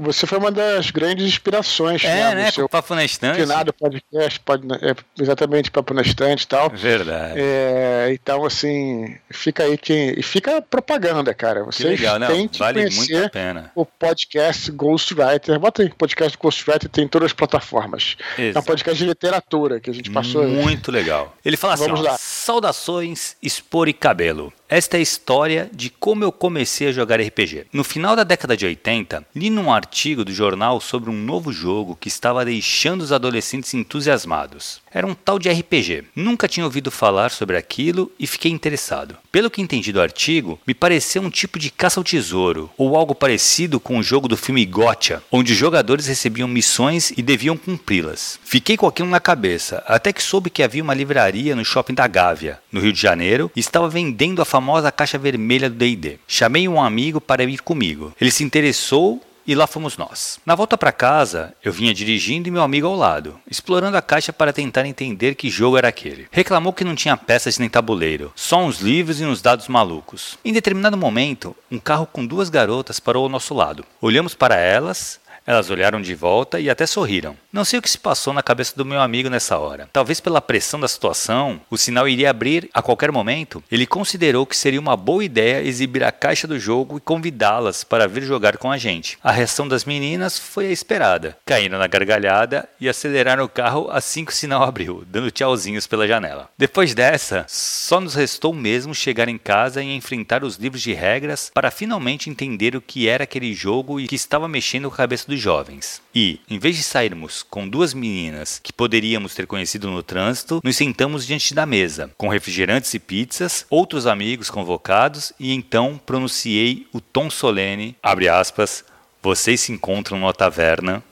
[0.00, 2.04] Você foi uma das grandes inspirações.
[2.04, 2.34] É, né?
[2.36, 3.40] né seu Papo na Estante.
[3.40, 6.70] Finado podcast, pode, é, exatamente, Papo na Estante e tal.
[6.70, 7.34] Verdade.
[7.36, 10.14] É, então, assim, fica aí que.
[10.16, 11.64] E fica propaganda, cara.
[11.64, 13.72] Vocês que legal, que vale muito a pena.
[13.74, 15.58] o podcast Ghostwriter.
[15.58, 18.16] Bota aí, podcast podcast Ghostwriter tem em todas as plataformas.
[18.36, 18.58] Exato.
[18.58, 20.46] É um podcast de literatura que a gente passou.
[20.46, 21.36] Muito legal.
[21.44, 24.52] Ele fala assim: ó, saudações, expor e cabelo.
[24.70, 27.68] Esta é a história de como eu comecei a jogar RPG.
[27.72, 31.96] No final da década de 80, li num artigo do jornal sobre um novo jogo
[31.98, 34.82] que estava deixando os adolescentes entusiasmados.
[34.90, 36.04] Era um tal de RPG.
[36.14, 39.16] Nunca tinha ouvido falar sobre aquilo e fiquei interessado.
[39.32, 43.14] Pelo que entendi do artigo, me pareceu um tipo de caça ao tesouro, ou algo
[43.14, 48.38] parecido com o jogo do filme Gotcha, onde os jogadores recebiam missões e deviam cumpri-las.
[48.44, 52.06] Fiquei com aquilo na cabeça, até que soube que havia uma livraria no shopping da
[52.06, 56.18] Gávea, no Rio de Janeiro, e estava vendendo a famosa caixa vermelha do D&D.
[56.26, 58.12] Chamei um amigo para ir comigo.
[58.20, 60.40] Ele se interessou e lá fomos nós.
[60.44, 64.32] Na volta para casa, eu vinha dirigindo e meu amigo ao lado, explorando a caixa
[64.32, 66.26] para tentar entender que jogo era aquele.
[66.32, 70.36] Reclamou que não tinha peças nem tabuleiro, só uns livros e uns dados malucos.
[70.44, 73.84] Em determinado momento, um carro com duas garotas parou ao nosso lado.
[74.02, 77.34] Olhamos para elas, Elas olharam de volta e até sorriram.
[77.50, 79.88] Não sei o que se passou na cabeça do meu amigo nessa hora.
[79.90, 83.64] Talvez pela pressão da situação, o sinal iria abrir a qualquer momento.
[83.72, 88.06] Ele considerou que seria uma boa ideia exibir a caixa do jogo e convidá-las para
[88.06, 89.16] vir jogar com a gente.
[89.24, 91.38] A reação das meninas foi a esperada.
[91.46, 96.06] Caíram na gargalhada e aceleraram o carro assim que o sinal abriu, dando tchauzinhos pela
[96.06, 96.50] janela.
[96.58, 101.50] Depois dessa, só nos restou mesmo chegar em casa e enfrentar os livros de regras
[101.54, 105.26] para finalmente entender o que era aquele jogo e que estava mexendo com a cabeça
[105.26, 106.02] dos jovens.
[106.14, 110.76] E, em vez de sairmos com duas meninas que poderíamos ter conhecido no trânsito, nos
[110.76, 117.00] sentamos diante da mesa, com refrigerantes e pizzas, outros amigos convocados, e então pronunciei o
[117.00, 118.84] tom solene, abre aspas,
[119.22, 121.02] vocês se encontram numa taverna,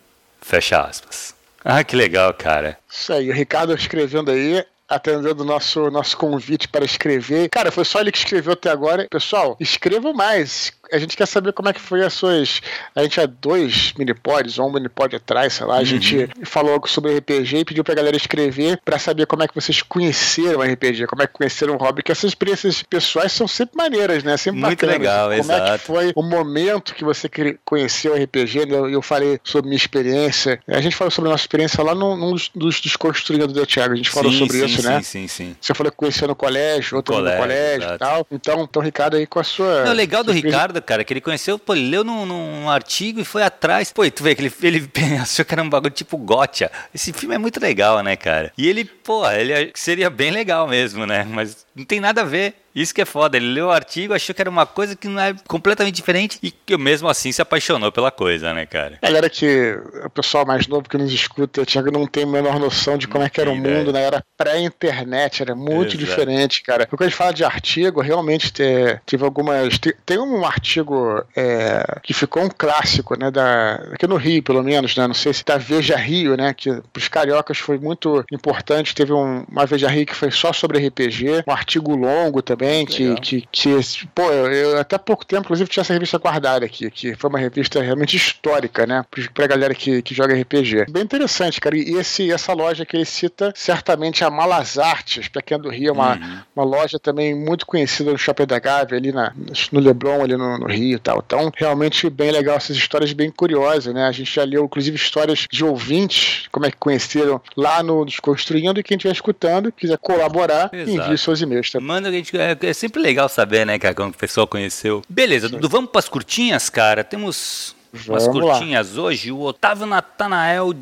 [0.41, 1.35] fecha aspas.
[1.65, 2.79] Ah, que legal, cara.
[2.89, 7.49] Isso aí, o Ricardo escrevendo aí, atendendo o nosso, nosso convite para escrever.
[7.49, 9.09] Cara, foi só ele que escreveu até agora.
[9.11, 12.61] Pessoal, escrevam mais a gente quer saber como é que foi as suas.
[12.95, 15.77] A gente é dois minipods, ou um minipod atrás, sei lá.
[15.77, 16.29] A gente uhum.
[16.45, 20.61] falou sobre RPG e pediu pra galera escrever para saber como é que vocês conheceram
[20.61, 24.23] o RPG, como é que conheceram o hobby, que essas experiências pessoais são sempre maneiras,
[24.23, 24.37] né?
[24.37, 24.99] Sempre Muito bacanas.
[24.99, 25.73] legal, Como exato.
[25.73, 27.29] é que foi o momento que você
[27.65, 28.95] conheceu o RPG, né?
[28.95, 30.61] Eu falei sobre minha experiência.
[30.69, 33.95] A gente falou sobre a nossa experiência lá num, num dos desconstruindo do Thiago.
[33.95, 35.03] A gente falou sim, sobre sim, isso, sim, né?
[35.03, 38.27] Sim, sim, Você falou que conheceu no colégio, outro colégio, no colégio e tal.
[38.31, 39.85] Então, então, Ricardo aí com a sua.
[39.85, 43.25] Não, legal do Ricardo cara, que ele conheceu, pô, ele leu num, num artigo e
[43.25, 43.93] foi atrás.
[43.93, 46.71] Pô, tu vê que ele, ele achou que era um bagulho tipo gotcha.
[46.95, 48.53] Esse filme é muito legal, né, cara?
[48.57, 51.25] E ele, pô, ele seria bem legal mesmo, né?
[51.29, 52.55] Mas não tem nada a ver.
[52.77, 53.39] Isso que é foda.
[53.39, 56.51] Ele leu o artigo, achou que era uma coisa que não é completamente diferente e
[56.51, 58.99] que mesmo assim se apaixonou pela coisa, né, cara?
[59.03, 62.99] Galera que o pessoal mais novo que nos escuta, Thiago não tem a menor noção
[62.99, 64.03] de como é que era o mundo, né?
[64.03, 65.97] Era pré-internet, era muito Exato.
[65.97, 66.87] diferente, cara.
[66.87, 69.79] Quando a gente fala de artigo, realmente teve algumas.
[70.05, 73.31] Tem um artigo é, que ficou um clássico, né?
[73.31, 75.07] Da, aqui no Rio, pelo menos, né?
[75.07, 76.53] Não sei se da Veja Rio, né?
[76.53, 78.95] Que pros cariocas foi muito importante.
[78.95, 83.17] Teve um, uma Veja Rio que foi só sobre RPG, um artigo longo também que,
[83.17, 83.71] que, que,
[84.15, 87.83] pô, eu até pouco tempo, inclusive, tinha essa revista guardada aqui, que foi uma revista
[87.83, 90.87] realmente histórica, né, pra galera que, que joga RPG.
[90.89, 95.43] Bem interessante, cara, e esse, essa loja que ele cita, certamente a Malas Artes, pra
[95.43, 96.39] quem é do Rio, é uma, uhum.
[96.55, 99.33] uma loja também muito conhecida no Shopping da Gávea, ali na,
[99.73, 101.23] no Leblon, ali no, no Rio e tal.
[101.27, 105.47] Então, realmente bem legal, essas histórias bem curiosas, né, a gente já leu, inclusive, histórias
[105.51, 110.71] de ouvintes, como é que conheceram lá no Desconstruindo, e quem estiver escutando, quiser colaborar,
[110.73, 110.91] Exato.
[110.91, 111.56] envie seus e-mails.
[111.61, 111.81] Tá?
[111.81, 115.03] Manda a gente é, é sempre legal saber, né, cara, como o pessoal conheceu.
[115.09, 117.03] Beleza, Dudu, vamos para as curtinhas, cara.
[117.03, 117.75] Temos
[118.09, 119.03] umas curtinhas lá.
[119.03, 119.33] hoje.
[119.33, 120.73] O Otávio Natanael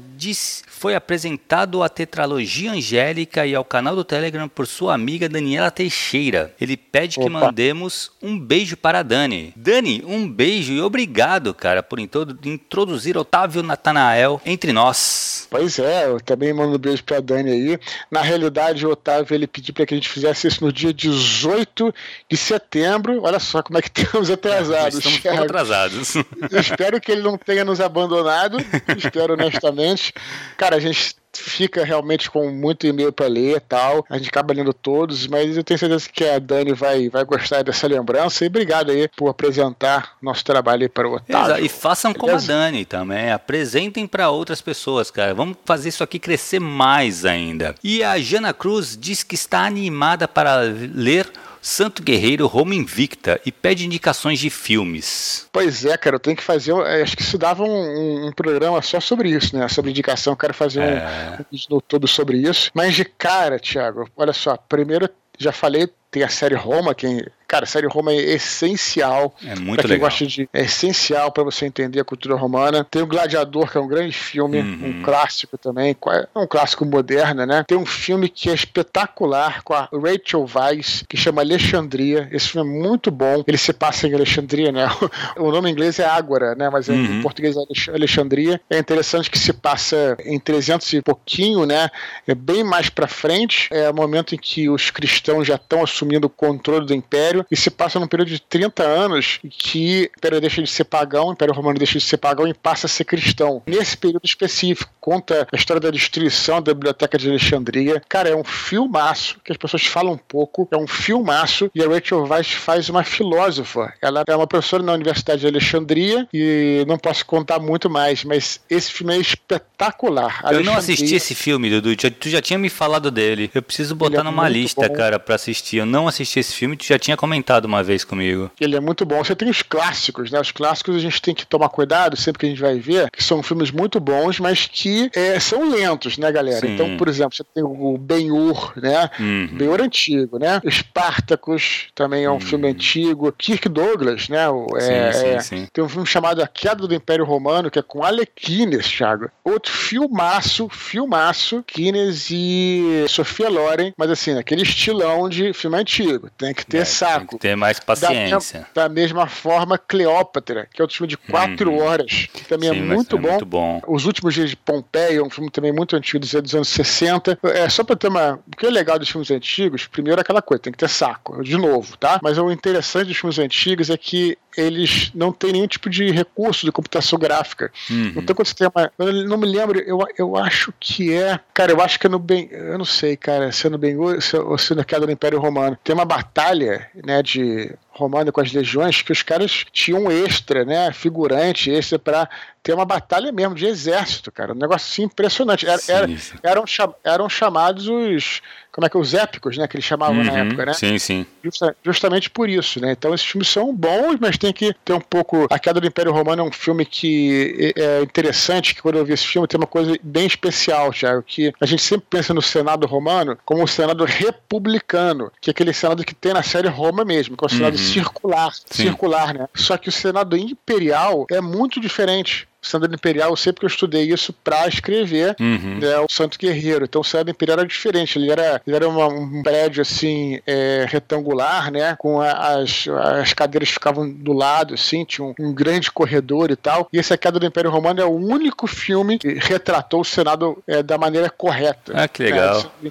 [0.69, 6.55] foi apresentado à Tetralogia Angélica e ao canal do Telegram por sua amiga Daniela Teixeira.
[6.61, 7.27] Ele pede Opa.
[7.27, 9.53] que mandemos um beijo para a Dani.
[9.57, 15.47] Dani, um beijo e obrigado, cara, por introduzir Otávio Natanael entre nós.
[15.51, 17.79] Pois é, eu também mando um beijo para a Dani aí.
[18.11, 21.95] Na realidade, o Otávio ele pediu para que a gente fizesse isso no dia 18
[22.31, 23.23] de setembro.
[23.23, 25.05] Olha só como é que estamos atrasados.
[25.05, 26.15] Estamos atrasados.
[26.53, 28.59] Espero que ele não tenha nos abandonado.
[28.97, 30.13] Espero honestamente.
[30.57, 34.05] Cara, a gente fica realmente com muito e-mail para ler e tal.
[34.09, 37.63] A gente acaba lendo todos, mas eu tenho certeza que a Dani vai, vai gostar
[37.63, 38.45] dessa lembrança.
[38.45, 41.47] E obrigado aí por apresentar nosso trabalho aí para o Otávio.
[41.47, 41.65] Exato.
[41.65, 42.27] E façam Beleza?
[42.33, 43.33] como a Dani também.
[43.33, 45.35] Apresentem para outras pessoas, cara.
[45.35, 47.75] Vamos fazer isso aqui crescer mais ainda.
[47.83, 50.61] E a Jana Cruz diz que está animada para
[50.95, 51.31] ler
[51.65, 55.49] Santo Guerreiro Roma Invicta e pede indicações de filmes.
[55.51, 56.75] Pois é, cara, eu tenho que fazer.
[56.75, 59.67] Acho que se dava um, um, programa só sobre isso, né?
[59.67, 60.35] Sobre indicação.
[60.35, 61.39] Eu quero fazer é...
[61.41, 62.71] um, vídeo todo sobre isso.
[62.75, 64.59] Mas de cara, Thiago, olha só.
[64.59, 69.35] Primeiro, já falei, tem a série Roma, quem Cara, a série Roma é essencial.
[69.45, 70.09] É muito pra quem legal.
[70.11, 70.49] gosta de.
[70.53, 72.85] É essencial para você entender a cultura romana.
[72.91, 74.89] Tem o Gladiador, que é um grande filme, uhum.
[74.89, 75.97] um clássico também.
[76.35, 77.65] É um clássico moderno, né?
[77.67, 82.29] Tem um filme que é espetacular com a Rachel Weisz, que chama Alexandria.
[82.33, 83.45] Esse filme é muito bom.
[83.47, 84.89] Ele se passa em Alexandria, né?
[85.37, 86.71] O nome em inglês é Ágora, né?
[86.71, 87.19] Mas uhum.
[87.19, 88.61] em português é Alexandria.
[88.71, 91.89] É interessante que se passa em 300 e pouquinho, né?
[92.27, 93.69] É bem mais para frente.
[93.71, 97.57] É o momento em que os cristãos já estão assumindo o controle do império e
[97.57, 101.33] se passa num período de 30 anos que o Império deixa de ser pagão, o
[101.33, 103.63] Império Romano deixa de ser pagão e passa a ser cristão.
[103.67, 108.03] Nesse período específico, conta a história da destruição da Biblioteca de Alexandria.
[108.09, 112.25] Cara, é um filmaço que as pessoas falam pouco, é um filmaço e a Rachel
[112.25, 113.93] Weisz faz uma filósofa.
[114.01, 118.61] Ela é uma professora na Universidade de Alexandria e não posso contar muito mais, mas
[118.69, 120.41] esse filme é espetacular.
[120.51, 121.97] Eu não assisti esse filme, Dudu.
[121.97, 123.51] Tu já tinha me falado dele.
[123.55, 124.95] Eu preciso botar é numa lista, bom.
[124.95, 125.79] cara, para assistir.
[125.79, 128.51] Eu não assisti esse filme, tu já tinha comentado uma vez comigo.
[128.61, 129.23] Ele é muito bom.
[129.23, 130.41] Você tem os clássicos, né?
[130.41, 133.23] Os clássicos a gente tem que tomar cuidado sempre que a gente vai ver, que
[133.23, 136.61] são filmes muito bons, mas que é, são lentos, né, galera?
[136.61, 136.75] Sim.
[136.75, 139.09] Então, por exemplo, você tem o Ben-Hur, né?
[139.21, 139.49] Uhum.
[139.53, 140.61] Ben-Hur antigo, né?
[140.69, 142.41] Spartacus também é um uhum.
[142.41, 143.33] filme antigo.
[143.33, 144.45] Kirk Douglas, né?
[144.77, 145.69] É, sim, sim, é, sim.
[145.73, 149.31] Tem um filme chamado A Queda do Império Romano, que é com Alequines, Thiago.
[149.45, 156.31] Outro filmaço, filmaço, Guinness e Sofia Loren, mas assim, aquele estilão de filme antigo.
[156.37, 157.19] Tem que ter é, saco.
[157.19, 158.67] Tem que ter mais paciência.
[158.75, 161.83] Da, da, mesma forma, Cleópatra, que é outro filme de quatro uhum.
[161.83, 163.29] horas, que também é Sim, é muito, é bom.
[163.31, 163.83] muito bom.
[163.87, 167.39] Os Últimos Dias de Pompeia, um filme também muito antigo, dos anos 60.
[167.45, 168.41] É só pra ter uma.
[168.53, 171.57] O que é legal dos filmes antigos, primeiro aquela coisa, tem que ter saco, de
[171.57, 172.19] novo, tá?
[172.23, 176.67] Mas o interessante dos filmes antigos é que eles não têm nenhum tipo de recurso
[176.67, 177.73] de computação gráfica.
[177.91, 178.15] Uhum.
[178.17, 178.93] Então, quando você tem uma.
[178.99, 181.39] Eu não me lembro, eu, eu acho que é.
[181.53, 182.49] Cara, eu acho que é no Ben.
[182.51, 185.41] Eu não sei, cara, se é no Ben ou se é na queda do Império
[185.41, 185.79] Romano.
[185.83, 190.93] Tem uma batalha, né, de romano com as legiões que os caras tinham extra, né,
[190.93, 192.29] figurante, extra para
[192.63, 194.53] ter uma batalha mesmo de exército, cara.
[194.53, 195.67] Um negócio assim impressionante.
[195.67, 196.09] Era, era,
[196.43, 196.65] eram,
[197.05, 198.41] eram chamados os
[198.75, 200.73] como é que os épicos, né, que eles chamavam uhum, na época, né?
[200.73, 201.25] Sim, sim.
[201.45, 202.91] Justa, justamente por isso, né?
[202.91, 205.47] Então esses filmes são bons, mas tem que ter um pouco.
[205.49, 209.05] A Queda do Império Romano é um filme que é, é interessante, que quando eu
[209.05, 212.43] vi esse filme tem uma coisa bem especial, Thiago, que a gente sempre pensa no
[212.43, 217.05] Senado romano como um Senado republicano, que é aquele Senado que tem na série Roma
[217.05, 217.84] mesmo, que é o Senado uhum.
[217.93, 218.83] Circular, sim.
[218.85, 219.49] circular, né?
[219.55, 222.49] Só que o Senado imperial é muito diferente.
[222.65, 225.79] Senado Imperial, eu sei porque eu estudei isso para escrever uhum.
[225.81, 226.85] né, o Santo Guerreiro.
[226.85, 230.87] Então o Senado Imperial era diferente, ele era, ele era uma, um prédio assim, é,
[230.89, 231.97] retangular, né?
[231.99, 236.57] Com a, as, as cadeiras ficavam do lado, assim, tinha um, um, grande corredor e
[236.57, 236.89] tal.
[236.93, 240.63] E esse A Queda do Império Romano é o único filme que retratou o Senado
[240.67, 241.93] é, da maneira correta.
[241.95, 242.71] Ah, que legal.
[242.83, 242.91] Né,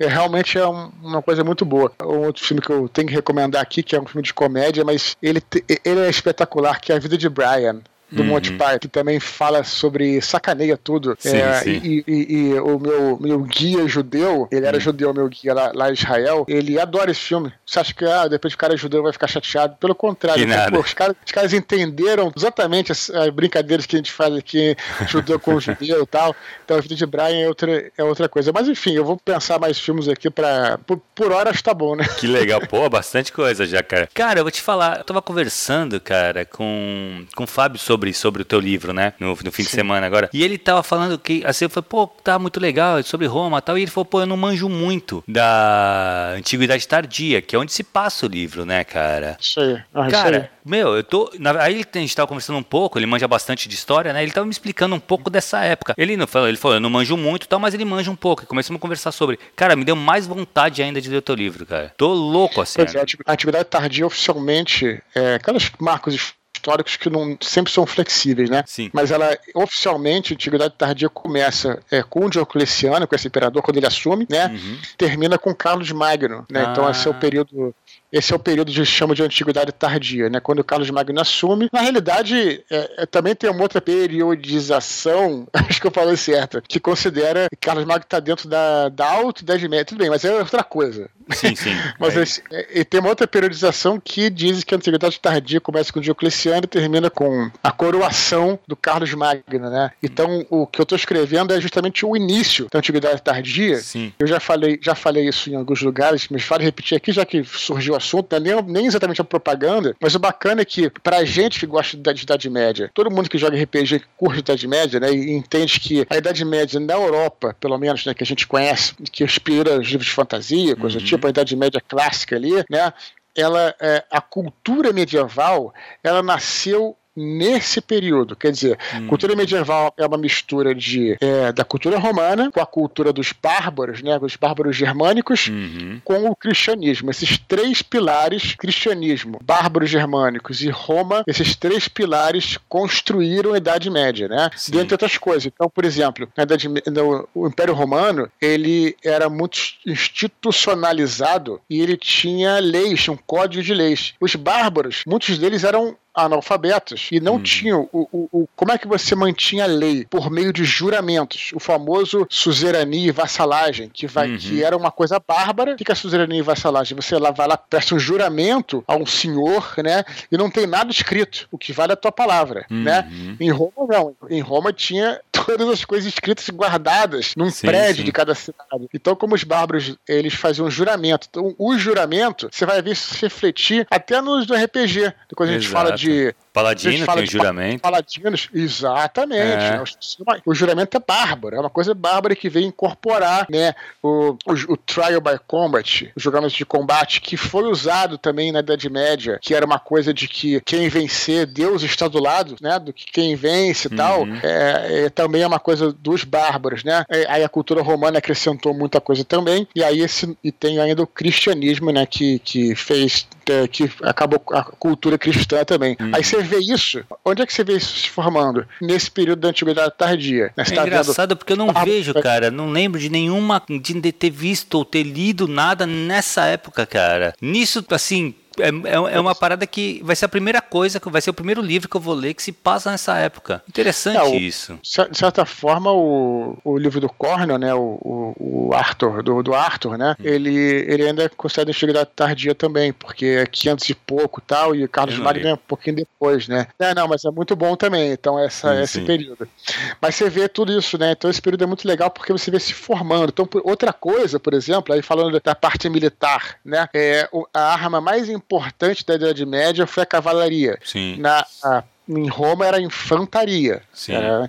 [0.00, 1.92] é, realmente é um, uma coisa muito boa.
[2.02, 4.84] Um outro filme que eu tenho que recomendar aqui, que é um filme de comédia,
[4.84, 5.42] mas ele,
[5.84, 7.80] ele é espetacular, que é A Vida de Brian
[8.10, 8.28] do uhum.
[8.28, 11.16] Monty Python, que também fala sobre sacaneia tudo.
[11.18, 11.80] Sim, é, sim.
[11.82, 14.80] E, e, e, o meu, meu guia judeu, ele era uhum.
[14.80, 17.52] judeu, meu guia lá, lá, em Israel, ele adora esse filme.
[17.64, 19.76] Você acha que ah, depois o cara é judeu vai ficar chateado?
[19.78, 23.98] Pelo contrário, porque, pô, os, caras, os caras entenderam exatamente as, as, brincadeiras que a
[23.98, 26.34] gente faz aqui, judeu com judeu e tal.
[26.64, 28.52] Então a vida de Brian é outra, é outra coisa.
[28.52, 30.78] Mas enfim, eu vou pensar mais filmes aqui pra.
[30.86, 32.04] Por, por horas tá bom, né?
[32.18, 34.08] Que legal, pô, bastante coisa já, cara.
[34.12, 38.14] Cara, eu vou te falar, eu tava conversando, cara, com, com o Fábio sobre sobre,
[38.14, 39.12] sobre o teu livro, né?
[39.20, 39.64] No, no fim Sim.
[39.64, 40.30] de semana agora.
[40.32, 43.58] E ele tava falando que, assim, eu falei, pô, tá muito legal, é sobre Roma
[43.58, 43.76] e tal.
[43.76, 47.84] E ele falou, pô, eu não manjo muito da Antiguidade Tardia, que é onde se
[47.84, 49.36] passa o livro, né, cara?
[49.38, 49.82] Isso aí.
[49.92, 50.48] Ah, cara, isso aí.
[50.64, 51.30] meu, eu tô.
[51.38, 54.22] Na, aí a gente tava conversando um pouco, ele manja bastante de história, né?
[54.22, 55.94] Ele tava me explicando um pouco dessa época.
[55.98, 58.44] Ele não falou, ele falou, eu não manjo muito tal, mas ele manja um pouco.
[58.44, 59.38] E começamos a conversar sobre.
[59.54, 61.92] Cara, me deu mais vontade ainda de ler o teu livro, cara.
[61.96, 62.76] Tô louco assim.
[62.76, 68.50] Pois é, a Antiguidade Tardia oficialmente, é, aquelas marcos históricos que não sempre são flexíveis,
[68.50, 68.62] né?
[68.66, 68.90] Sim.
[68.92, 73.86] Mas ela, oficialmente, a Antiguidade Tardia começa é, com Diocleciano, com esse imperador, quando ele
[73.86, 74.46] assume, né?
[74.48, 74.78] Uhum.
[74.96, 76.66] Termina com Carlos Magno, né?
[76.66, 76.70] Ah.
[76.70, 77.74] Então esse é o período
[78.12, 80.40] esse é o período que chama de antiguidade tardia, né?
[80.40, 81.68] Quando o Carlos Magno assume.
[81.72, 86.80] Na realidade, é, é, também tem uma outra periodização, acho que eu falei certo, que
[86.80, 89.84] considera que Carlos Magno está dentro da, da Alta Idade Média.
[89.84, 91.08] Tudo bem, mas é outra coisa.
[91.30, 91.70] Sim, sim.
[91.98, 92.22] mas é.
[92.22, 96.00] Esse, é, e tem uma outra periodização que diz que a antiguidade tardia começa com
[96.00, 99.92] Diocleciano e termina com a coroação do Carlos Magno, né?
[100.02, 103.78] Então, o que eu estou escrevendo é justamente o início da antiguidade tardia.
[103.78, 104.12] Sim.
[104.18, 107.44] Eu já falei, já falei isso em alguns lugares, mas vale repetir aqui, já que
[107.44, 108.40] surgiu assunto, né?
[108.40, 112.12] nem, nem exatamente a propaganda, mas o bacana é que, pra gente que gosta da
[112.12, 116.06] Idade Média, todo mundo que joga RPG curte a Idade Média, né, e entende que
[116.08, 119.88] a Idade Média na Europa, pelo menos, né, que a gente conhece, que inspira os
[119.88, 121.04] livros de fantasia, coisa uhum.
[121.04, 122.92] tipo, a Idade Média clássica ali, né,
[123.36, 128.34] ela, é, a cultura medieval, ela nasceu nesse período.
[128.34, 129.06] Quer dizer, hum.
[129.06, 134.02] cultura medieval é uma mistura de, é, da cultura romana com a cultura dos bárbaros,
[134.02, 136.00] né, os bárbaros germânicos, uhum.
[136.04, 137.10] com o cristianismo.
[137.10, 144.28] Esses três pilares, cristianismo, bárbaros germânicos e Roma, esses três pilares construíram a Idade Média,
[144.28, 144.50] né?
[144.56, 144.72] Sim.
[144.72, 145.46] Dentre outras coisas.
[145.46, 151.96] Então, por exemplo, na Idade, no, o Império Romano, ele era muito institucionalizado e ele
[151.96, 154.14] tinha leis, um código de leis.
[154.20, 157.42] Os bárbaros, muitos deles eram analfabetos e não hum.
[157.42, 161.50] tinham o, o, o, como é que você mantinha a lei por meio de juramentos,
[161.54, 164.38] o famoso suzerania e vassalagem, que vai uhum.
[164.38, 165.74] que era uma coisa bárbara.
[165.74, 166.96] O que é suzerania e vassalagem?
[166.96, 170.04] Você lá vai lá presta um juramento a um senhor, né?
[170.30, 171.48] E não tem nada escrito.
[171.50, 173.08] O que vale é a tua palavra, né?
[173.10, 173.26] uhum.
[173.30, 173.36] né?
[173.40, 174.16] Em Roma não.
[174.28, 178.04] Em Roma tinha todas as coisas escritas e guardadas num sim, prédio sim.
[178.04, 178.88] de cada cidade.
[178.92, 183.20] Então, como os bárbaros eles faziam um juramento, então o juramento você vai ver se
[183.20, 185.12] refletir até nos do RPG.
[185.34, 185.72] Quando a gente Exato.
[185.72, 187.80] fala de Hoje Paladino tem o juramento.
[187.80, 189.40] Paladinos, exatamente.
[189.42, 189.78] É.
[189.78, 189.84] Né?
[190.44, 194.76] O juramento é bárbaro, é uma coisa bárbara que vem incorporar né, o, o, o,
[194.76, 199.54] Trial by Combat, o julgamento de combate, que foi usado também na Idade Média, que
[199.54, 202.78] era uma coisa de que quem vencer, Deus está do lado, né?
[202.78, 203.96] Do que quem vence e uhum.
[203.96, 204.26] tal.
[204.42, 207.04] É, é, também é uma coisa dos bárbaros, né?
[207.08, 211.02] É, aí a cultura romana acrescentou muita coisa também, e aí esse, e tem ainda
[211.02, 212.06] o cristianismo, né?
[212.06, 215.96] Que, que fez, é, que acabou a cultura cristã também.
[216.00, 216.10] Uhum.
[216.14, 218.66] Aí você vê isso, onde é que você vê isso se formando?
[218.80, 220.52] Nesse período da antiguidade tardia.
[220.56, 220.64] Né?
[220.66, 221.38] é tá engraçado vendo...
[221.38, 225.02] porque eu não ah, vejo, cara, não lembro de nenhuma, de ter visto ou ter
[225.02, 227.34] lido nada nessa época, cara.
[227.40, 231.30] Nisso, assim, é, é, é, uma parada que vai ser a primeira coisa, vai ser
[231.30, 233.62] o primeiro livro que eu vou ler que se passa nessa época.
[233.68, 234.78] Interessante é, o, isso.
[234.82, 239.98] De certa forma, o, o livro do Cornell, né, o, o, Arthur, do, do Arthur,
[239.98, 240.22] né, hum.
[240.24, 244.86] ele, ele ainda é considera antiguidade tardia também, porque é 500 e pouco tal, e
[244.86, 246.66] Carlos Magno é um pouquinho depois, né.
[246.78, 249.04] É, não, mas é muito bom também, então essa, sim, esse sim.
[249.04, 249.48] período.
[250.00, 252.60] Mas você vê tudo isso, né, então esse período é muito legal porque você vê
[252.60, 253.30] se formando.
[253.30, 258.28] Então, outra coisa, por exemplo, aí falando da parte militar, né, é a arma mais
[258.28, 260.78] importante importante da Idade Média foi a cavalaria.
[260.82, 261.16] Sim.
[261.18, 263.82] Na, a, em Roma era infantaria.
[263.92, 264.14] Sim.
[264.14, 264.48] Era,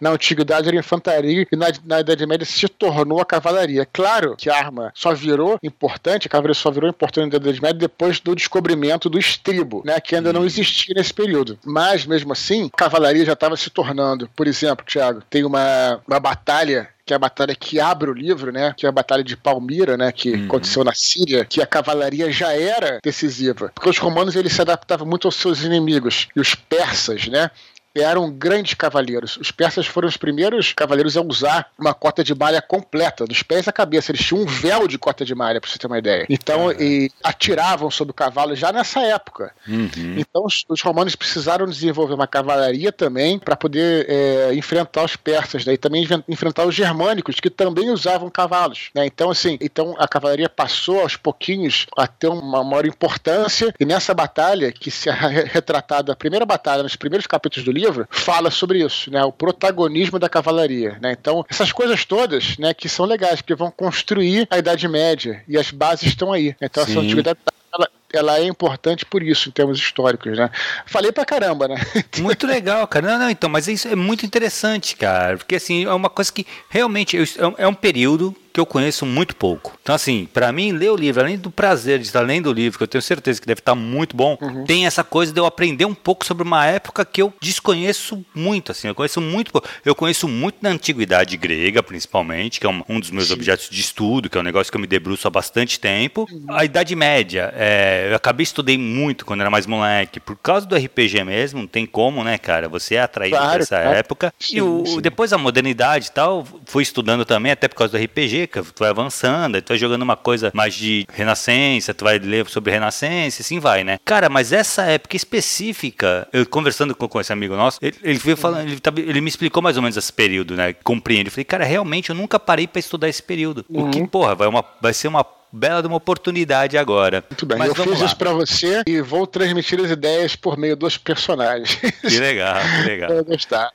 [0.00, 3.86] na antiguidade era infantaria e na, na, Idade Média se tornou a cavalaria.
[3.92, 7.78] Claro que a arma só virou importante, a cavalaria só virou importante na Idade Média
[7.78, 10.46] depois do descobrimento do estribo, né, que ainda não uhum.
[10.46, 11.58] existia nesse período.
[11.64, 14.28] Mas, mesmo assim, a cavalaria já estava se tornando.
[14.34, 18.50] Por exemplo, Tiago, tem uma, uma batalha que é a batalha que abre o livro,
[18.50, 18.74] né?
[18.76, 20.10] Que é a batalha de Palmira, né?
[20.10, 20.46] Que uhum.
[20.46, 23.70] aconteceu na Síria, que a cavalaria já era decisiva.
[23.74, 26.28] Porque os romanos eles se adaptavam muito aos seus inimigos.
[26.34, 27.50] E os persas, né?
[27.94, 29.36] Eram grandes cavaleiros.
[29.36, 33.68] Os persas foram os primeiros cavaleiros a usar uma cota de malha completa, dos pés
[33.68, 34.10] à cabeça.
[34.10, 36.26] Eles tinham um véu de cota de malha, para você ter uma ideia.
[36.28, 39.52] Então, e atiravam sobre o cavalo já nessa época.
[39.68, 40.16] Uhum.
[40.16, 45.64] Então, os, os, romanos precisaram desenvolver uma cavalaria também para poder é, enfrentar os persas,
[45.64, 45.74] né?
[45.74, 48.90] e também enfrentar os germânicos, que também usavam cavalos.
[48.94, 49.06] Né?
[49.06, 54.12] Então, assim, então a cavalaria passou aos pouquinhos a ter uma maior importância, e nessa
[54.12, 58.50] batalha, que se é retratada, a primeira batalha, nos primeiros capítulos do livro, livro fala
[58.50, 59.22] sobre isso, né?
[59.24, 61.12] O protagonismo da cavalaria, né?
[61.18, 65.58] Então, essas coisas todas, né, que são legais, que vão construir a Idade Média e
[65.58, 66.54] as bases estão aí.
[66.60, 67.38] Então, essa antiguidade
[67.72, 70.48] ela, ela, é importante por isso, em termos históricos, né?
[70.86, 71.74] Falei pra caramba, né?
[72.18, 73.06] Muito legal, cara.
[73.08, 75.36] Não, não, então, mas isso é muito interessante, cara.
[75.36, 77.18] Porque, assim, é uma coisa que realmente
[77.58, 79.76] é um é período que eu conheço muito pouco.
[79.82, 82.78] Então, assim, para mim, ler o livro, além do prazer de estar lendo o livro,
[82.78, 84.64] que eu tenho certeza que deve estar muito bom, uhum.
[84.64, 88.70] tem essa coisa de eu aprender um pouco sobre uma época que eu desconheço muito,
[88.70, 89.68] assim, eu conheço muito pouco.
[89.84, 93.34] Eu conheço muito na antiguidade grega, principalmente, que é um, um dos meus Sim.
[93.34, 96.24] objetos de estudo, que é um negócio que eu me debruço há bastante tempo.
[96.30, 96.46] Uhum.
[96.48, 100.76] A Idade Média, é, eu acabei estudei muito quando era mais moleque, por causa do
[100.76, 102.68] RPG mesmo, não tem como, né, cara?
[102.68, 103.96] Você é atraído claro, por essa claro.
[103.96, 104.34] época.
[104.38, 108.04] Sim, e o, depois a modernidade e tal, fui estudando também, até por causa do
[108.04, 112.46] RPG, tu vai avançando, tu vai jogando uma coisa mais de renascença, tu vai ler
[112.48, 113.98] sobre renascença, assim vai, né?
[114.04, 118.36] Cara, mas essa época específica, eu conversando com, com esse amigo nosso, ele, ele veio
[118.36, 120.72] falando, ele, ele, me explicou mais ou menos esse período, né?
[120.72, 121.28] Compreende.
[121.28, 123.64] Eu falei, cara, realmente eu nunca parei para estudar esse período.
[123.68, 123.88] Uhum.
[123.88, 125.24] O que, porra, vai, uma, vai ser uma
[125.54, 127.24] bela de uma oportunidade agora.
[127.30, 128.06] Muito bem, Mas eu fiz lá.
[128.06, 131.78] isso para você e vou transmitir as ideias por meio dos personagens.
[132.00, 133.10] Que legal, que legal.
[133.14, 133.70] Vou gostar.